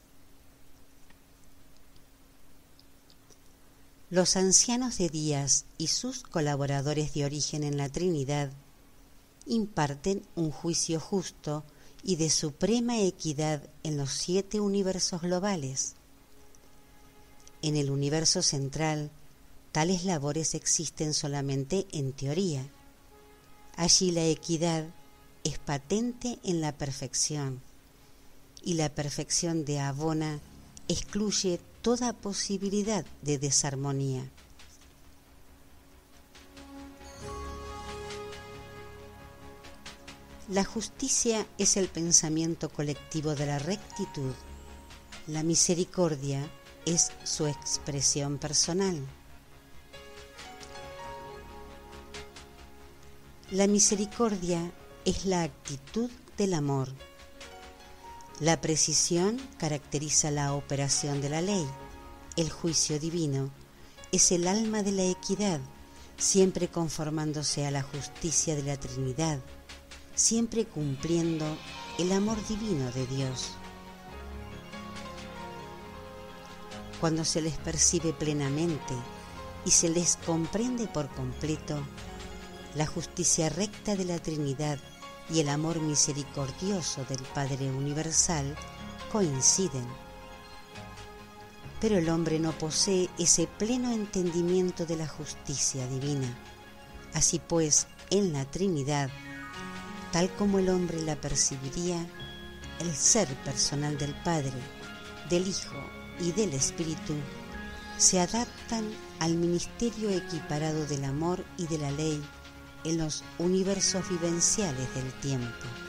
Los 4.10 4.36
ancianos 4.36 4.98
de 4.98 5.08
días 5.08 5.64
y 5.78 5.86
sus 5.86 6.22
colaboradores 6.22 7.14
de 7.14 7.24
origen 7.24 7.64
en 7.64 7.78
la 7.78 7.88
Trinidad 7.88 8.50
imparten 9.46 10.22
un 10.36 10.50
juicio 10.50 11.00
justo 11.00 11.64
y 12.02 12.16
de 12.16 12.28
suprema 12.28 13.00
equidad 13.00 13.62
en 13.82 13.96
los 13.96 14.12
siete 14.12 14.60
universos 14.60 15.22
globales. 15.22 15.94
En 17.62 17.76
el 17.76 17.90
universo 17.90 18.42
central, 18.42 19.10
tales 19.72 20.04
labores 20.04 20.54
existen 20.54 21.14
solamente 21.14 21.86
en 21.90 22.12
teoría. 22.12 22.68
Allí 23.74 24.10
la 24.10 24.26
equidad 24.26 24.84
es 25.44 25.58
patente 25.58 26.38
en 26.44 26.60
la 26.60 26.72
perfección 26.72 27.62
y 28.62 28.74
la 28.74 28.90
perfección 28.90 29.64
de 29.64 29.80
Abona 29.80 30.40
excluye 30.88 31.58
toda 31.84 32.14
posibilidad 32.14 33.04
de 33.20 33.36
desarmonía. 33.36 34.24
La 40.48 40.64
justicia 40.64 41.46
es 41.58 41.76
el 41.76 41.88
pensamiento 41.88 42.70
colectivo 42.70 43.34
de 43.34 43.44
la 43.44 43.58
rectitud. 43.58 44.32
La 45.26 45.42
misericordia 45.42 46.48
es 46.86 47.12
su 47.22 47.46
expresión 47.46 48.38
personal. 48.38 48.98
La 53.50 53.66
misericordia 53.66 54.72
es 55.04 55.26
la 55.26 55.42
actitud 55.42 56.10
del 56.38 56.54
amor. 56.54 56.88
La 58.40 58.60
precisión 58.60 59.40
caracteriza 59.58 60.30
la 60.30 60.54
operación 60.54 61.20
de 61.20 61.28
la 61.28 61.40
ley. 61.40 61.66
El 62.36 62.50
juicio 62.50 62.98
divino 62.98 63.50
es 64.12 64.32
el 64.32 64.48
alma 64.48 64.82
de 64.82 64.92
la 64.92 65.04
equidad, 65.04 65.60
siempre 66.16 66.68
conformándose 66.68 67.66
a 67.66 67.70
la 67.70 67.82
justicia 67.82 68.56
de 68.56 68.62
la 68.62 68.76
Trinidad 68.76 69.40
siempre 70.14 70.64
cumpliendo 70.64 71.44
el 71.98 72.12
amor 72.12 72.36
divino 72.46 72.90
de 72.92 73.06
Dios. 73.06 73.50
Cuando 77.00 77.24
se 77.24 77.42
les 77.42 77.56
percibe 77.58 78.12
plenamente 78.12 78.94
y 79.64 79.70
se 79.70 79.88
les 79.88 80.16
comprende 80.16 80.86
por 80.86 81.08
completo, 81.08 81.82
la 82.74 82.86
justicia 82.86 83.48
recta 83.48 83.94
de 83.96 84.04
la 84.04 84.18
Trinidad 84.18 84.78
y 85.30 85.40
el 85.40 85.48
amor 85.48 85.80
misericordioso 85.80 87.04
del 87.04 87.22
Padre 87.34 87.70
Universal 87.70 88.56
coinciden. 89.10 89.86
Pero 91.80 91.98
el 91.98 92.08
hombre 92.08 92.38
no 92.38 92.52
posee 92.52 93.08
ese 93.18 93.46
pleno 93.46 93.92
entendimiento 93.92 94.86
de 94.86 94.96
la 94.96 95.06
justicia 95.06 95.86
divina. 95.86 96.28
Así 97.12 97.38
pues, 97.38 97.86
en 98.10 98.32
la 98.32 98.44
Trinidad, 98.44 99.10
tal 100.12 100.30
como 100.36 100.58
el 100.58 100.68
hombre 100.68 101.02
la 101.02 101.16
percibiría, 101.16 102.06
el 102.80 102.94
ser 102.94 103.28
personal 103.44 103.98
del 103.98 104.14
Padre, 104.22 104.52
del 105.30 105.46
Hijo 105.46 105.76
y 106.20 106.32
del 106.32 106.54
Espíritu 106.54 107.14
se 107.96 108.20
adaptan 108.20 108.84
al 109.20 109.34
ministerio 109.34 110.10
equiparado 110.10 110.86
del 110.86 111.04
amor 111.04 111.44
y 111.56 111.66
de 111.66 111.78
la 111.78 111.90
ley 111.92 112.22
en 112.84 112.98
los 112.98 113.24
universos 113.38 114.08
vivenciales 114.08 114.94
del 114.94 115.12
tiempo. 115.20 115.83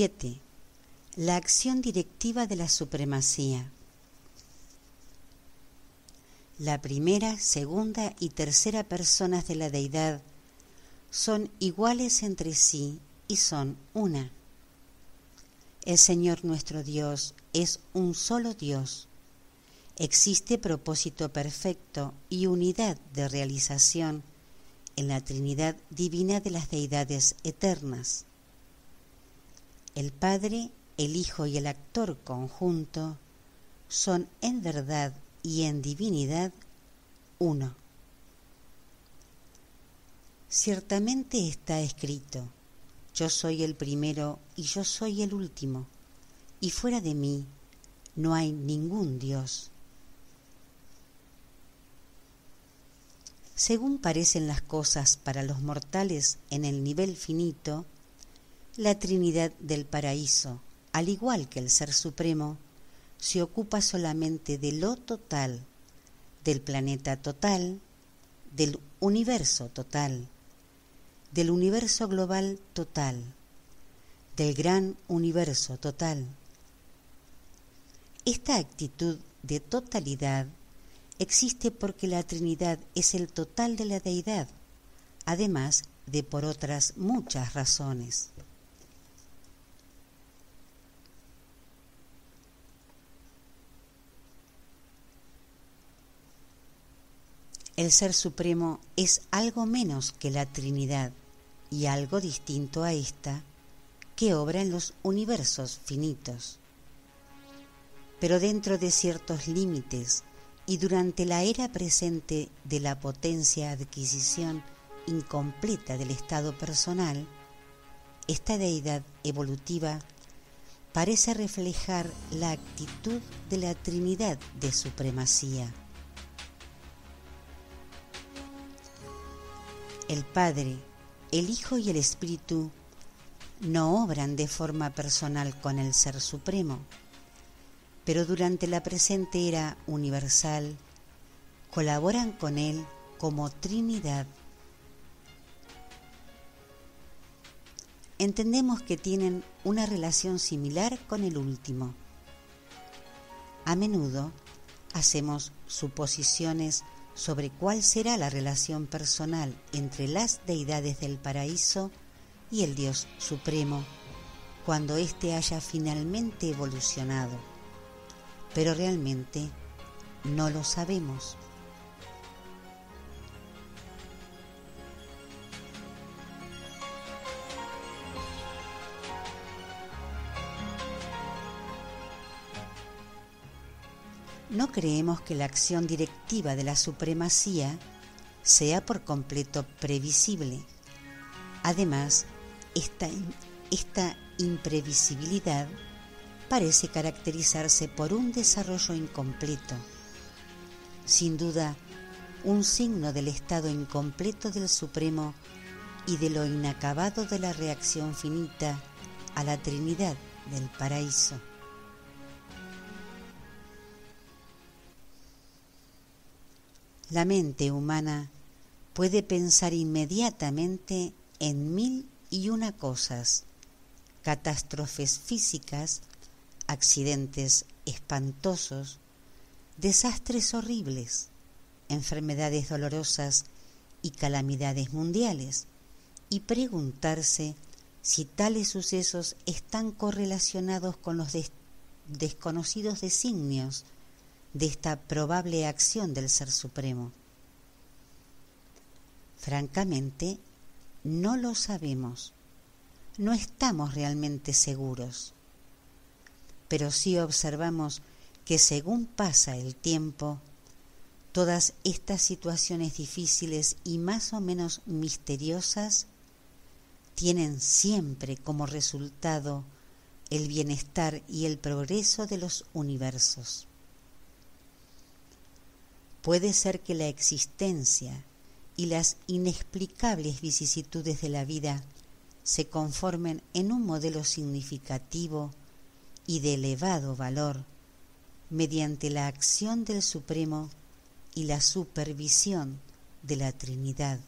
7. 0.00 0.40
La 1.16 1.36
acción 1.36 1.82
directiva 1.82 2.46
de 2.46 2.56
la 2.56 2.70
supremacía. 2.70 3.70
La 6.58 6.80
primera, 6.80 7.38
segunda 7.38 8.14
y 8.18 8.30
tercera 8.30 8.82
personas 8.82 9.46
de 9.46 9.56
la 9.56 9.68
deidad 9.68 10.22
son 11.10 11.50
iguales 11.58 12.22
entre 12.22 12.54
sí 12.54 12.98
y 13.28 13.36
son 13.36 13.76
una. 13.92 14.32
El 15.84 15.98
Señor 15.98 16.46
nuestro 16.46 16.82
Dios 16.82 17.34
es 17.52 17.80
un 17.92 18.14
solo 18.14 18.54
Dios. 18.54 19.06
Existe 19.98 20.56
propósito 20.56 21.30
perfecto 21.30 22.14
y 22.30 22.46
unidad 22.46 22.96
de 23.12 23.28
realización 23.28 24.22
en 24.96 25.08
la 25.08 25.20
Trinidad 25.22 25.76
divina 25.90 26.40
de 26.40 26.52
las 26.52 26.70
deidades 26.70 27.36
eternas 27.44 28.24
el 29.94 30.12
Padre, 30.12 30.70
el 30.96 31.16
Hijo 31.16 31.46
y 31.46 31.56
el 31.56 31.66
actor 31.66 32.18
conjunto 32.24 33.16
son 33.88 34.28
en 34.40 34.62
verdad 34.62 35.14
y 35.42 35.62
en 35.62 35.82
divinidad 35.82 36.52
uno. 37.38 37.74
Ciertamente 40.48 41.48
está 41.48 41.80
escrito, 41.80 42.48
yo 43.14 43.28
soy 43.30 43.62
el 43.62 43.74
primero 43.74 44.38
y 44.56 44.62
yo 44.62 44.84
soy 44.84 45.22
el 45.22 45.32
último, 45.34 45.86
y 46.60 46.70
fuera 46.70 47.00
de 47.00 47.14
mí 47.14 47.46
no 48.16 48.34
hay 48.34 48.52
ningún 48.52 49.18
Dios. 49.18 49.70
Según 53.54 53.98
parecen 53.98 54.46
las 54.46 54.62
cosas 54.62 55.16
para 55.16 55.42
los 55.42 55.60
mortales 55.60 56.38
en 56.50 56.64
el 56.64 56.82
nivel 56.82 57.16
finito, 57.16 57.84
la 58.76 58.98
Trinidad 58.98 59.52
del 59.58 59.84
Paraíso, 59.84 60.60
al 60.92 61.08
igual 61.08 61.48
que 61.48 61.58
el 61.58 61.70
Ser 61.70 61.92
Supremo, 61.92 62.56
se 63.18 63.42
ocupa 63.42 63.80
solamente 63.80 64.58
de 64.58 64.72
lo 64.72 64.96
total, 64.96 65.60
del 66.44 66.60
planeta 66.60 67.16
total, 67.16 67.80
del 68.56 68.78
universo 69.00 69.68
total, 69.68 70.26
del 71.32 71.50
universo 71.50 72.08
global 72.08 72.58
total, 72.72 73.22
del 74.36 74.54
gran 74.54 74.96
universo 75.08 75.76
total. 75.76 76.26
Esta 78.24 78.56
actitud 78.56 79.18
de 79.42 79.60
totalidad 79.60 80.46
existe 81.18 81.70
porque 81.70 82.06
la 82.06 82.22
Trinidad 82.22 82.78
es 82.94 83.14
el 83.14 83.28
total 83.28 83.76
de 83.76 83.84
la 83.84 84.00
deidad, 84.00 84.48
además 85.26 85.84
de 86.06 86.22
por 86.22 86.44
otras 86.44 86.96
muchas 86.96 87.54
razones. 87.54 88.30
El 97.80 97.92
Ser 97.92 98.12
Supremo 98.12 98.78
es 98.96 99.22
algo 99.30 99.64
menos 99.64 100.12
que 100.12 100.30
la 100.30 100.44
Trinidad 100.44 101.12
y 101.70 101.86
algo 101.86 102.20
distinto 102.20 102.84
a 102.84 102.92
esta 102.92 103.42
que 104.16 104.34
obra 104.34 104.60
en 104.60 104.70
los 104.70 104.92
universos 105.02 105.80
finitos. 105.82 106.58
Pero 108.20 108.38
dentro 108.38 108.76
de 108.76 108.90
ciertos 108.90 109.48
límites 109.48 110.24
y 110.66 110.76
durante 110.76 111.24
la 111.24 111.42
era 111.42 111.72
presente 111.72 112.50
de 112.64 112.80
la 112.80 113.00
potencia 113.00 113.70
adquisición 113.70 114.62
incompleta 115.06 115.96
del 115.96 116.10
estado 116.10 116.58
personal, 116.58 117.26
esta 118.26 118.58
deidad 118.58 119.00
evolutiva 119.24 120.00
parece 120.92 121.32
reflejar 121.32 122.10
la 122.30 122.50
actitud 122.50 123.22
de 123.48 123.56
la 123.56 123.74
Trinidad 123.74 124.38
de 124.60 124.70
supremacía 124.70 125.72
el 130.10 130.24
Padre, 130.24 130.76
el 131.30 131.48
Hijo 131.50 131.78
y 131.78 131.88
el 131.88 131.94
Espíritu 131.94 132.72
no 133.60 134.02
obran 134.02 134.34
de 134.34 134.48
forma 134.48 134.90
personal 134.90 135.54
con 135.60 135.78
el 135.78 135.94
Ser 135.94 136.20
Supremo, 136.20 136.80
pero 138.04 138.24
durante 138.24 138.66
la 138.66 138.82
presente 138.82 139.46
era 139.46 139.76
universal 139.86 140.76
colaboran 141.70 142.32
con 142.32 142.58
Él 142.58 142.84
como 143.18 143.50
Trinidad. 143.50 144.26
Entendemos 148.18 148.82
que 148.82 148.96
tienen 148.96 149.44
una 149.62 149.86
relación 149.86 150.40
similar 150.40 150.98
con 151.06 151.22
el 151.22 151.38
último. 151.38 151.94
A 153.64 153.76
menudo 153.76 154.32
hacemos 154.92 155.52
suposiciones 155.68 156.82
sobre 157.14 157.50
cuál 157.50 157.82
será 157.82 158.16
la 158.16 158.30
relación 158.30 158.86
personal 158.86 159.54
entre 159.72 160.08
las 160.08 160.40
deidades 160.46 161.00
del 161.00 161.18
paraíso 161.18 161.90
y 162.50 162.64
el 162.64 162.74
Dios 162.74 163.06
Supremo 163.18 163.84
cuando 164.64 164.96
éste 164.96 165.34
haya 165.34 165.60
finalmente 165.60 166.50
evolucionado. 166.50 167.38
Pero 168.54 168.74
realmente 168.74 169.50
no 170.24 170.50
lo 170.50 170.64
sabemos. 170.64 171.36
No 184.50 184.72
creemos 184.72 185.20
que 185.20 185.34
la 185.34 185.44
acción 185.44 185.86
directiva 185.86 186.56
de 186.56 186.64
la 186.64 186.76
supremacía 186.76 187.78
sea 188.42 188.84
por 188.84 189.02
completo 189.02 189.64
previsible. 189.80 190.60
Además, 191.62 192.26
esta, 192.74 194.16
imprevisibilidad 194.38 195.68
parece 196.48 196.88
caracterizarse 196.88 197.88
por 197.88 198.12
un 198.12 198.32
desarrollo 198.32 198.94
incompleto. 198.94 199.74
Sin 201.04 201.36
duda, 201.36 201.76
un 202.42 202.64
signo 202.64 203.12
del 203.12 203.28
estado 203.28 203.68
incompleto 203.68 204.50
del 204.50 204.68
Supremo 204.68 205.34
y 206.06 206.16
de 206.16 206.30
lo 206.30 206.46
inacabado 206.46 207.26
de 207.26 207.38
la 207.38 207.52
reacción 207.52 208.14
finita 208.14 208.80
a 209.34 209.44
la 209.44 209.58
Trinidad 209.58 210.16
del 210.50 210.70
paraíso. 210.70 211.49
La 217.10 217.24
mente 217.24 217.72
humana 217.72 218.30
puede 218.92 219.24
pensar 219.24 219.74
inmediatamente 219.74 221.12
en 221.40 221.74
mil 221.74 222.08
y 222.30 222.50
una 222.50 222.70
cosas, 222.70 223.42
catástrofes 224.22 225.18
físicas, 225.18 226.02
accidentes 226.68 227.64
espantosos, 227.84 229.00
desastres 229.76 230.54
horribles, 230.54 231.30
enfermedades 231.88 232.68
dolorosas 232.68 233.46
y 234.02 234.10
calamidades 234.10 234.92
mundiales, 234.92 235.66
y 236.28 236.40
preguntarse 236.40 237.56
si 238.02 238.24
tales 238.24 238.68
sucesos 238.68 239.34
están 239.46 239.90
correlacionados 239.90 240.96
con 240.96 241.16
los 241.16 241.36
desconocidos 242.06 243.00
designios 243.00 243.84
de 244.52 244.66
esta 244.66 245.00
probable 245.00 245.66
acción 245.66 246.14
del 246.14 246.28
Ser 246.28 246.50
Supremo? 246.50 247.12
Francamente, 249.36 250.38
no 251.04 251.36
lo 251.36 251.54
sabemos. 251.54 252.34
No 253.16 253.32
estamos 253.32 253.94
realmente 253.94 254.52
seguros. 254.52 255.34
Pero 256.68 256.90
sí 256.90 257.18
observamos 257.18 258.02
que 258.44 258.58
según 258.58 259.06
pasa 259.06 259.56
el 259.56 259.74
tiempo, 259.74 260.40
todas 261.32 261.74
estas 261.84 262.22
situaciones 262.22 262.96
difíciles 262.96 263.76
y 263.84 263.98
más 263.98 264.32
o 264.32 264.40
menos 264.40 264.82
misteriosas 264.86 266.06
tienen 267.14 267.60
siempre 267.60 268.36
como 268.36 268.66
resultado 268.66 269.64
el 270.30 270.48
bienestar 270.48 271.22
y 271.28 271.46
el 271.46 271.58
progreso 271.58 272.26
de 272.26 272.38
los 272.38 272.64
universos. 272.72 273.66
Puede 276.22 276.52
ser 276.52 276.80
que 276.80 276.94
la 276.94 277.08
existencia 277.08 278.24
y 278.76 278.86
las 278.86 279.16
inexplicables 279.26 280.40
vicisitudes 280.40 281.20
de 281.20 281.28
la 281.28 281.44
vida 281.44 281.82
se 282.42 282.68
conformen 282.68 283.42
en 283.54 283.72
un 283.72 283.84
modelo 283.84 284.24
significativo 284.24 285.50
y 286.26 286.40
de 286.40 286.54
elevado 286.54 287.16
valor 287.16 287.64
mediante 288.50 289.10
la 289.10 289.28
acción 289.28 289.84
del 289.84 290.02
Supremo 290.02 290.70
y 291.34 291.44
la 291.44 291.60
supervisión 291.60 292.80
de 293.22 293.36
la 293.36 293.52
Trinidad. 293.52 294.18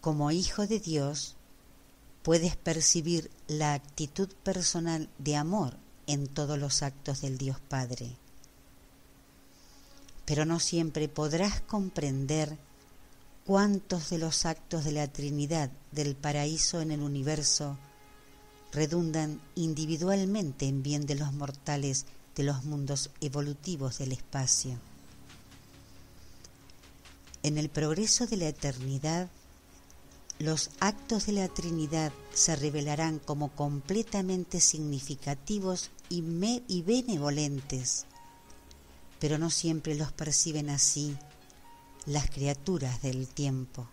Como 0.00 0.30
hijo 0.30 0.66
de 0.66 0.78
Dios, 0.78 1.34
puedes 2.28 2.56
percibir 2.56 3.30
la 3.46 3.72
actitud 3.72 4.28
personal 4.42 5.08
de 5.16 5.34
amor 5.34 5.78
en 6.06 6.26
todos 6.26 6.58
los 6.58 6.82
actos 6.82 7.22
del 7.22 7.38
Dios 7.38 7.58
Padre. 7.58 8.16
Pero 10.26 10.44
no 10.44 10.60
siempre 10.60 11.08
podrás 11.08 11.62
comprender 11.62 12.58
cuántos 13.46 14.10
de 14.10 14.18
los 14.18 14.44
actos 14.44 14.84
de 14.84 14.92
la 14.92 15.08
Trinidad 15.08 15.70
del 15.90 16.16
paraíso 16.16 16.82
en 16.82 16.90
el 16.90 17.00
universo 17.00 17.78
redundan 18.72 19.40
individualmente 19.54 20.68
en 20.68 20.82
bien 20.82 21.06
de 21.06 21.14
los 21.14 21.32
mortales 21.32 22.04
de 22.36 22.42
los 22.42 22.62
mundos 22.62 23.08
evolutivos 23.22 23.96
del 23.96 24.12
espacio. 24.12 24.78
En 27.42 27.56
el 27.56 27.70
progreso 27.70 28.26
de 28.26 28.36
la 28.36 28.48
eternidad, 28.48 29.30
los 30.38 30.70
actos 30.78 31.26
de 31.26 31.32
la 31.32 31.48
Trinidad 31.48 32.12
se 32.32 32.54
revelarán 32.54 33.18
como 33.18 33.48
completamente 33.48 34.60
significativos 34.60 35.90
y, 36.08 36.22
benevolentes, 36.82 38.06
pero 39.18 39.38
no 39.38 39.50
siempre 39.50 39.96
los 39.96 40.12
perciben 40.12 40.70
así 40.70 41.16
las 42.06 42.30
criaturas 42.30 43.02
del 43.02 43.26
tiempo. 43.26 43.88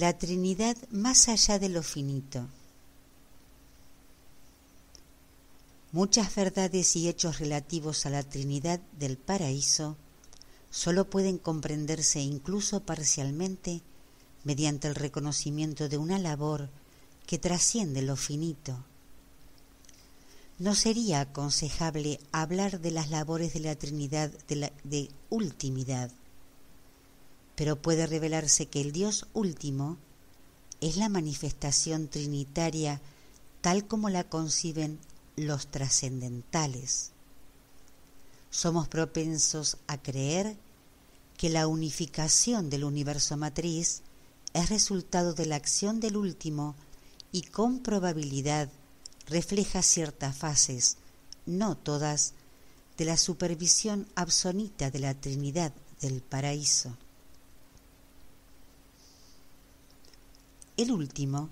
La 0.00 0.16
Trinidad 0.16 0.78
más 0.90 1.28
allá 1.28 1.58
de 1.58 1.68
lo 1.68 1.82
finito. 1.82 2.48
Muchas 5.92 6.34
verdades 6.34 6.96
y 6.96 7.06
hechos 7.06 7.38
relativos 7.38 8.06
a 8.06 8.08
la 8.08 8.22
Trinidad 8.22 8.80
del 8.98 9.18
paraíso 9.18 9.98
solo 10.70 11.10
pueden 11.10 11.36
comprenderse 11.36 12.18
incluso 12.20 12.80
parcialmente 12.80 13.82
mediante 14.42 14.88
el 14.88 14.94
reconocimiento 14.94 15.90
de 15.90 15.98
una 15.98 16.18
labor 16.18 16.70
que 17.26 17.36
trasciende 17.36 18.00
lo 18.00 18.16
finito. 18.16 18.82
No 20.58 20.74
sería 20.74 21.20
aconsejable 21.20 22.20
hablar 22.32 22.80
de 22.80 22.90
las 22.90 23.10
labores 23.10 23.52
de 23.52 23.60
la 23.60 23.76
Trinidad 23.76 24.30
de, 24.48 24.72
de 24.82 25.10
ultimidad, 25.28 26.10
pero 27.60 27.76
puede 27.76 28.06
revelarse 28.06 28.68
que 28.68 28.80
el 28.80 28.90
Dios 28.90 29.26
último 29.34 29.98
es 30.80 30.96
la 30.96 31.10
manifestación 31.10 32.08
trinitaria 32.08 33.02
tal 33.60 33.86
como 33.86 34.08
la 34.08 34.24
conciben 34.24 34.98
los 35.36 35.66
trascendentales. 35.66 37.10
Somos 38.48 38.88
propensos 38.88 39.76
a 39.88 39.98
creer 39.98 40.56
que 41.36 41.50
la 41.50 41.66
unificación 41.66 42.70
del 42.70 42.82
universo 42.82 43.36
matriz 43.36 44.00
es 44.54 44.70
resultado 44.70 45.34
de 45.34 45.44
la 45.44 45.56
acción 45.56 46.00
del 46.00 46.16
último 46.16 46.74
y 47.30 47.42
con 47.42 47.80
probabilidad 47.80 48.70
refleja 49.26 49.82
ciertas 49.82 50.34
fases, 50.34 50.96
no 51.44 51.76
todas, 51.76 52.32
de 52.96 53.04
la 53.04 53.18
supervisión 53.18 54.08
absonita 54.14 54.90
de 54.90 55.00
la 55.00 55.12
Trinidad 55.12 55.74
del 56.00 56.22
paraíso. 56.22 56.96
El 60.80 60.92
último 60.92 61.50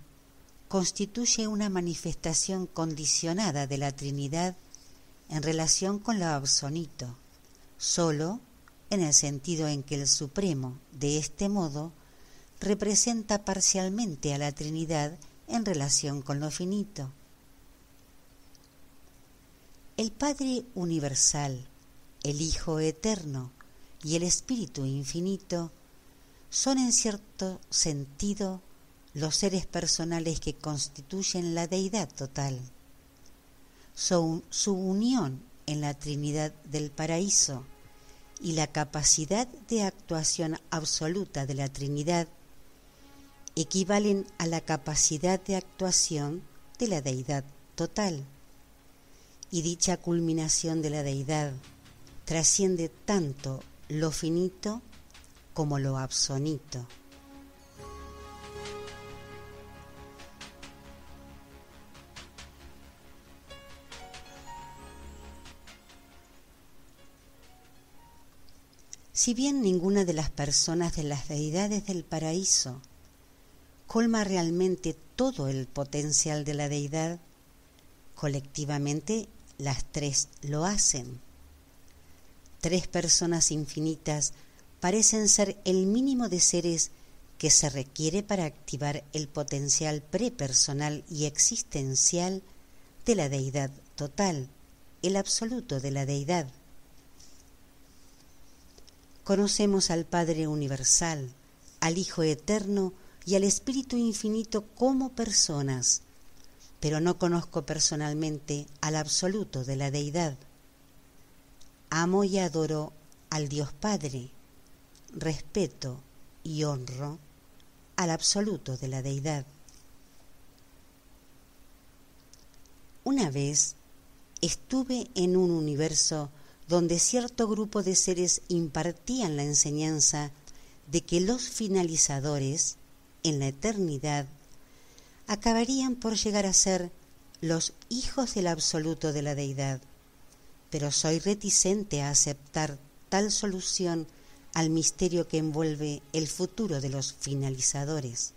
constituye 0.68 1.48
una 1.48 1.68
manifestación 1.68 2.66
condicionada 2.66 3.66
de 3.66 3.76
la 3.76 3.92
Trinidad 3.92 4.56
en 5.28 5.42
relación 5.42 5.98
con 5.98 6.18
lo 6.18 6.24
absonito, 6.24 7.14
solo 7.76 8.40
en 8.88 9.02
el 9.02 9.12
sentido 9.12 9.68
en 9.68 9.82
que 9.82 9.96
el 9.96 10.08
Supremo, 10.08 10.78
de 10.92 11.18
este 11.18 11.50
modo, 11.50 11.92
representa 12.58 13.44
parcialmente 13.44 14.32
a 14.32 14.38
la 14.38 14.52
Trinidad 14.52 15.18
en 15.46 15.66
relación 15.66 16.22
con 16.22 16.40
lo 16.40 16.50
finito. 16.50 17.12
El 19.98 20.10
Padre 20.10 20.64
Universal, 20.74 21.68
el 22.22 22.40
Hijo 22.40 22.80
Eterno 22.80 23.50
y 24.02 24.16
el 24.16 24.22
Espíritu 24.22 24.86
Infinito 24.86 25.70
son 26.48 26.78
en 26.78 26.94
cierto 26.94 27.60
sentido 27.68 28.62
los 29.18 29.36
seres 29.36 29.66
personales 29.66 30.40
que 30.40 30.54
constituyen 30.54 31.54
la 31.54 31.66
deidad 31.66 32.08
total. 32.08 32.58
Son 33.94 34.44
su 34.48 34.74
unión 34.74 35.42
en 35.66 35.80
la 35.80 35.94
Trinidad 35.94 36.52
del 36.64 36.90
Paraíso 36.90 37.64
y 38.40 38.52
la 38.52 38.68
capacidad 38.68 39.48
de 39.68 39.82
actuación 39.82 40.58
absoluta 40.70 41.46
de 41.46 41.54
la 41.54 41.68
Trinidad 41.68 42.28
equivalen 43.56 44.24
a 44.38 44.46
la 44.46 44.60
capacidad 44.60 45.42
de 45.42 45.56
actuación 45.56 46.42
de 46.78 46.86
la 46.86 47.00
deidad 47.00 47.44
total. 47.74 48.24
Y 49.50 49.62
dicha 49.62 49.96
culminación 49.96 50.80
de 50.80 50.90
la 50.90 51.02
deidad 51.02 51.52
trasciende 52.24 52.88
tanto 52.88 53.60
lo 53.88 54.12
finito 54.12 54.80
como 55.54 55.80
lo 55.80 55.98
absonito. 55.98 56.86
Si 69.18 69.34
bien 69.34 69.62
ninguna 69.62 70.04
de 70.04 70.12
las 70.12 70.30
personas 70.30 70.94
de 70.94 71.02
las 71.02 71.26
deidades 71.26 71.84
del 71.86 72.04
paraíso 72.04 72.80
colma 73.88 74.22
realmente 74.22 74.94
todo 75.16 75.48
el 75.48 75.66
potencial 75.66 76.44
de 76.44 76.54
la 76.54 76.68
deidad, 76.68 77.18
colectivamente 78.14 79.28
las 79.58 79.84
tres 79.90 80.28
lo 80.42 80.64
hacen. 80.64 81.18
Tres 82.60 82.86
personas 82.86 83.50
infinitas 83.50 84.34
parecen 84.78 85.28
ser 85.28 85.60
el 85.64 85.86
mínimo 85.86 86.28
de 86.28 86.38
seres 86.38 86.92
que 87.38 87.50
se 87.50 87.70
requiere 87.70 88.22
para 88.22 88.44
activar 88.44 89.02
el 89.12 89.26
potencial 89.26 90.00
prepersonal 90.00 91.02
y 91.10 91.24
existencial 91.24 92.40
de 93.04 93.16
la 93.16 93.28
deidad 93.28 93.72
total, 93.96 94.48
el 95.02 95.16
absoluto 95.16 95.80
de 95.80 95.90
la 95.90 96.06
deidad. 96.06 96.46
Conocemos 99.28 99.90
al 99.90 100.06
Padre 100.06 100.48
Universal, 100.48 101.28
al 101.80 101.98
Hijo 101.98 102.22
Eterno, 102.22 102.94
y 103.26 103.34
al 103.34 103.44
Espíritu 103.44 103.98
Infinito 103.98 104.64
como 104.74 105.10
personas, 105.10 106.00
pero 106.80 106.98
no 107.02 107.18
conozco 107.18 107.66
personalmente 107.66 108.66
al 108.80 108.96
absoluto 108.96 109.64
de 109.64 109.76
la 109.76 109.90
deidad. 109.90 110.38
Amo 111.90 112.24
y 112.24 112.38
adoro 112.38 112.94
al 113.28 113.50
Dios 113.50 113.70
Padre, 113.74 114.30
respeto 115.12 116.00
y 116.42 116.64
honro 116.64 117.18
al 117.96 118.08
absoluto 118.08 118.78
de 118.78 118.88
la 118.88 119.02
deidad. 119.02 119.44
Una 123.04 123.30
vez 123.30 123.74
estuve 124.40 125.10
en 125.14 125.36
un 125.36 125.50
universo 125.50 126.30
donde 126.68 126.98
cierto 126.98 127.48
grupo 127.48 127.82
de 127.82 127.94
seres 127.94 128.42
impartían 128.48 129.36
la 129.36 129.42
enseñanza 129.42 130.30
de 130.90 131.00
que 131.02 131.20
los 131.20 131.48
finalizadores 131.48 132.76
en 133.22 133.38
la 133.38 133.48
eternidad, 133.48 134.26
acabarían 135.26 135.96
por 135.96 136.16
llegar 136.16 136.46
a 136.46 136.52
ser 136.52 136.90
los 137.40 137.74
hijos 137.88 138.34
del 138.34 138.46
absoluto 138.46 139.12
de 139.12 139.22
la 139.22 139.34
deidad. 139.34 139.80
Pero 140.70 140.90
soy 140.90 141.18
reticente 141.18 142.02
a 142.02 142.10
aceptar 142.10 142.78
tal 143.08 143.30
solución 143.30 144.06
al 144.54 144.70
misterio 144.70 145.28
que 145.28 145.38
envuelve 145.38 146.02
el 146.12 146.26
futuro 146.28 146.80
de 146.80 146.88
los 146.88 147.12
finalizadores. 147.12 148.32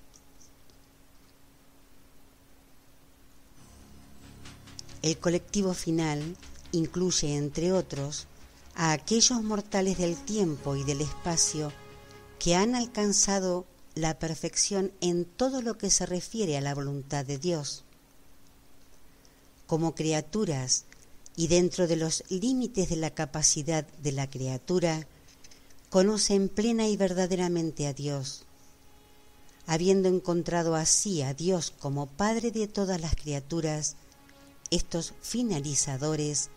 El 5.01 5.17
colectivo 5.17 5.73
final 5.73 6.37
incluye, 6.71 7.35
entre 7.35 7.71
otros, 7.71 8.27
a 8.75 8.91
aquellos 8.91 9.43
mortales 9.43 9.97
del 9.97 10.15
tiempo 10.15 10.75
y 10.75 10.83
del 10.83 11.01
espacio 11.01 11.71
que 12.39 12.55
han 12.55 12.75
alcanzado 12.75 13.65
la 13.95 14.17
perfección 14.19 14.91
en 15.01 15.25
todo 15.25 15.61
lo 15.61 15.77
que 15.77 15.89
se 15.89 16.05
refiere 16.05 16.57
a 16.57 16.61
la 16.61 16.73
voluntad 16.73 17.25
de 17.25 17.37
Dios. 17.37 17.83
Como 19.67 19.95
criaturas 19.95 20.85
y 21.35 21.47
dentro 21.47 21.87
de 21.87 21.97
los 21.97 22.23
límites 22.29 22.89
de 22.89 22.95
la 22.95 23.11
capacidad 23.11 23.85
de 23.85 24.11
la 24.11 24.29
criatura, 24.29 25.07
conocen 25.89 26.49
plena 26.49 26.87
y 26.87 26.97
verdaderamente 26.97 27.87
a 27.87 27.93
Dios. 27.93 28.43
Habiendo 29.67 30.09
encontrado 30.09 30.75
así 30.75 31.21
a 31.21 31.33
Dios 31.33 31.73
como 31.79 32.07
Padre 32.07 32.51
de 32.51 32.67
todas 32.67 32.99
las 32.99 33.15
criaturas, 33.15 33.95
estos 34.71 35.13
finalizadores 35.21 36.49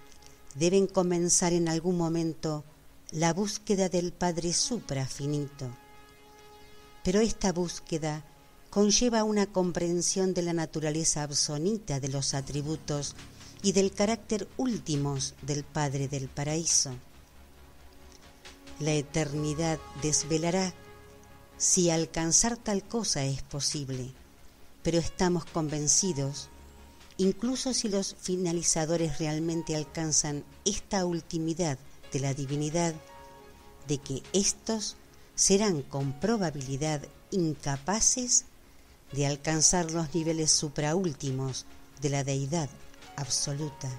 deben 0.54 0.86
comenzar 0.86 1.52
en 1.52 1.68
algún 1.68 1.96
momento 1.96 2.64
la 3.10 3.32
búsqueda 3.32 3.88
del 3.88 4.12
Padre 4.12 4.52
suprafinito 4.52 5.70
pero 7.04 7.20
esta 7.20 7.52
búsqueda 7.52 8.24
conlleva 8.70 9.22
una 9.22 9.46
comprensión 9.46 10.34
de 10.34 10.42
la 10.42 10.54
naturaleza 10.54 11.22
absonita 11.22 12.00
de 12.00 12.08
los 12.08 12.34
atributos 12.34 13.14
y 13.62 13.72
del 13.72 13.92
carácter 13.92 14.48
últimos 14.56 15.34
del 15.42 15.62
Padre 15.62 16.08
del 16.08 16.28
Paraíso. 16.28 16.92
La 18.80 18.92
eternidad 18.92 19.78
desvelará 20.02 20.74
si 21.58 21.90
alcanzar 21.90 22.56
tal 22.56 22.82
cosa 22.82 23.24
es 23.24 23.42
posible, 23.42 24.10
pero 24.82 24.98
estamos 24.98 25.44
convencidos, 25.44 26.48
incluso 27.16 27.72
si 27.74 27.88
los 27.88 28.16
finalizadores 28.20 29.18
realmente 29.18 29.76
alcanzan 29.76 30.44
esta 30.64 31.04
ultimidad 31.04 31.78
de 32.12 32.20
la 32.20 32.34
divinidad, 32.34 32.94
de 33.86 33.98
que 33.98 34.22
éstos 34.32 34.96
serán 35.34 35.82
con 35.82 36.12
probabilidad 36.20 37.02
incapaces 37.30 38.46
de 39.12 39.26
alcanzar 39.26 39.90
los 39.90 40.14
niveles 40.14 40.50
supraúltimos 40.50 41.66
de 42.00 42.10
la 42.10 42.24
deidad 42.24 42.68
absoluta. 43.16 43.90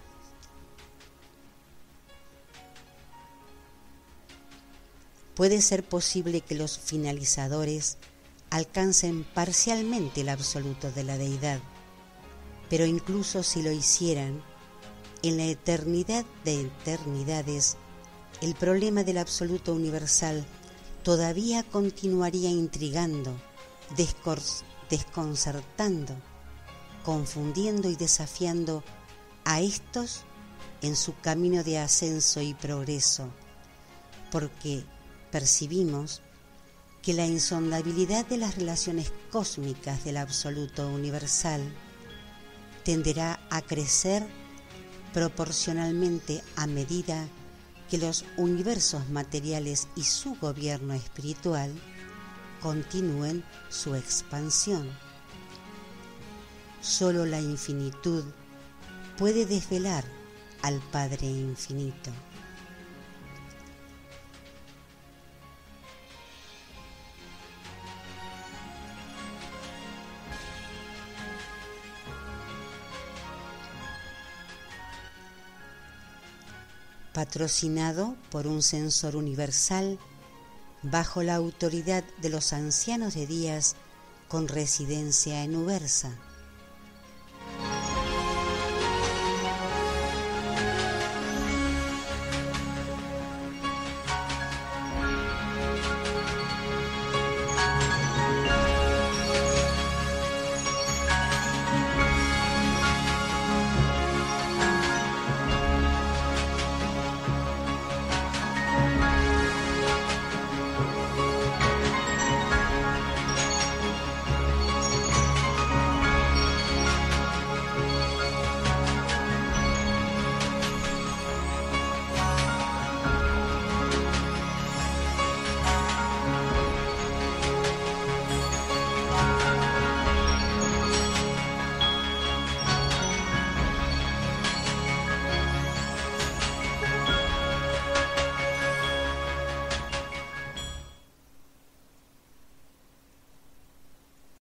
Puede 5.36 5.62
ser 5.62 5.84
posible 5.84 6.42
que 6.42 6.56
los 6.56 6.80
finalizadores 6.80 7.98
alcancen 8.50 9.26
parcialmente 9.26 10.22
el 10.22 10.30
absoluto 10.30 10.92
de 10.92 11.04
la 11.04 11.18
deidad, 11.18 11.60
pero 12.70 12.86
incluso 12.86 13.44
si 13.44 13.62
lo 13.62 13.72
hicieran, 13.72 14.42
en 15.24 15.38
la 15.38 15.46
eternidad 15.46 16.26
de 16.44 16.62
eternidades, 16.62 17.78
el 18.42 18.54
problema 18.56 19.04
del 19.04 19.18
absoluto 19.18 19.74
universal 19.74 20.46
todavía 21.04 21.64
continuaría 21.64 22.50
intrigando, 22.50 23.36
desconcertando, 24.90 26.16
confundiendo 27.04 27.90
y 27.90 27.96
desafiando 27.96 28.84
a 29.46 29.62
estos 29.62 30.26
en 30.82 30.96
su 30.96 31.18
camino 31.20 31.64
de 31.64 31.80
ascenso 31.80 32.42
y 32.42 32.54
progreso, 32.54 33.30
porque 34.32 34.84
percibimos 35.32 36.22
que 37.02 37.14
la 37.14 37.26
insondabilidad 37.26 38.26
de 38.26 38.38
las 38.38 38.56
relaciones 38.56 39.12
cósmicas 39.32 40.04
del 40.04 40.18
absoluto 40.18 40.88
universal 40.88 41.62
tenderá 42.86 43.40
a 43.50 43.62
crecer 43.62 44.26
proporcionalmente 45.12 46.42
a 46.56 46.68
medida 46.68 47.28
que 47.90 47.98
los 47.98 48.24
universos 48.38 49.10
materiales 49.10 49.88
y 49.96 50.04
su 50.04 50.36
gobierno 50.36 50.94
espiritual 50.94 51.74
continúen 52.62 53.44
su 53.70 53.96
expansión. 53.96 54.90
Solo 56.82 57.26
la 57.26 57.42
infinitud 57.42 58.24
puede 59.18 59.46
desvelar 59.46 60.06
al 60.62 60.80
Padre 60.92 61.28
infinito. 61.28 62.12
Patrocinado 77.16 78.18
por 78.30 78.46
un 78.46 78.62
censor 78.62 79.16
universal 79.16 79.98
bajo 80.84 81.24
la 81.24 81.36
autoridad 81.36 82.04
de 82.22 82.30
los 82.30 82.52
ancianos 82.52 83.16
de 83.16 83.26
Díaz 83.26 83.78
con 84.28 84.50
residencia 84.50 85.44
en 85.44 85.56
Ubersa. 85.56 86.12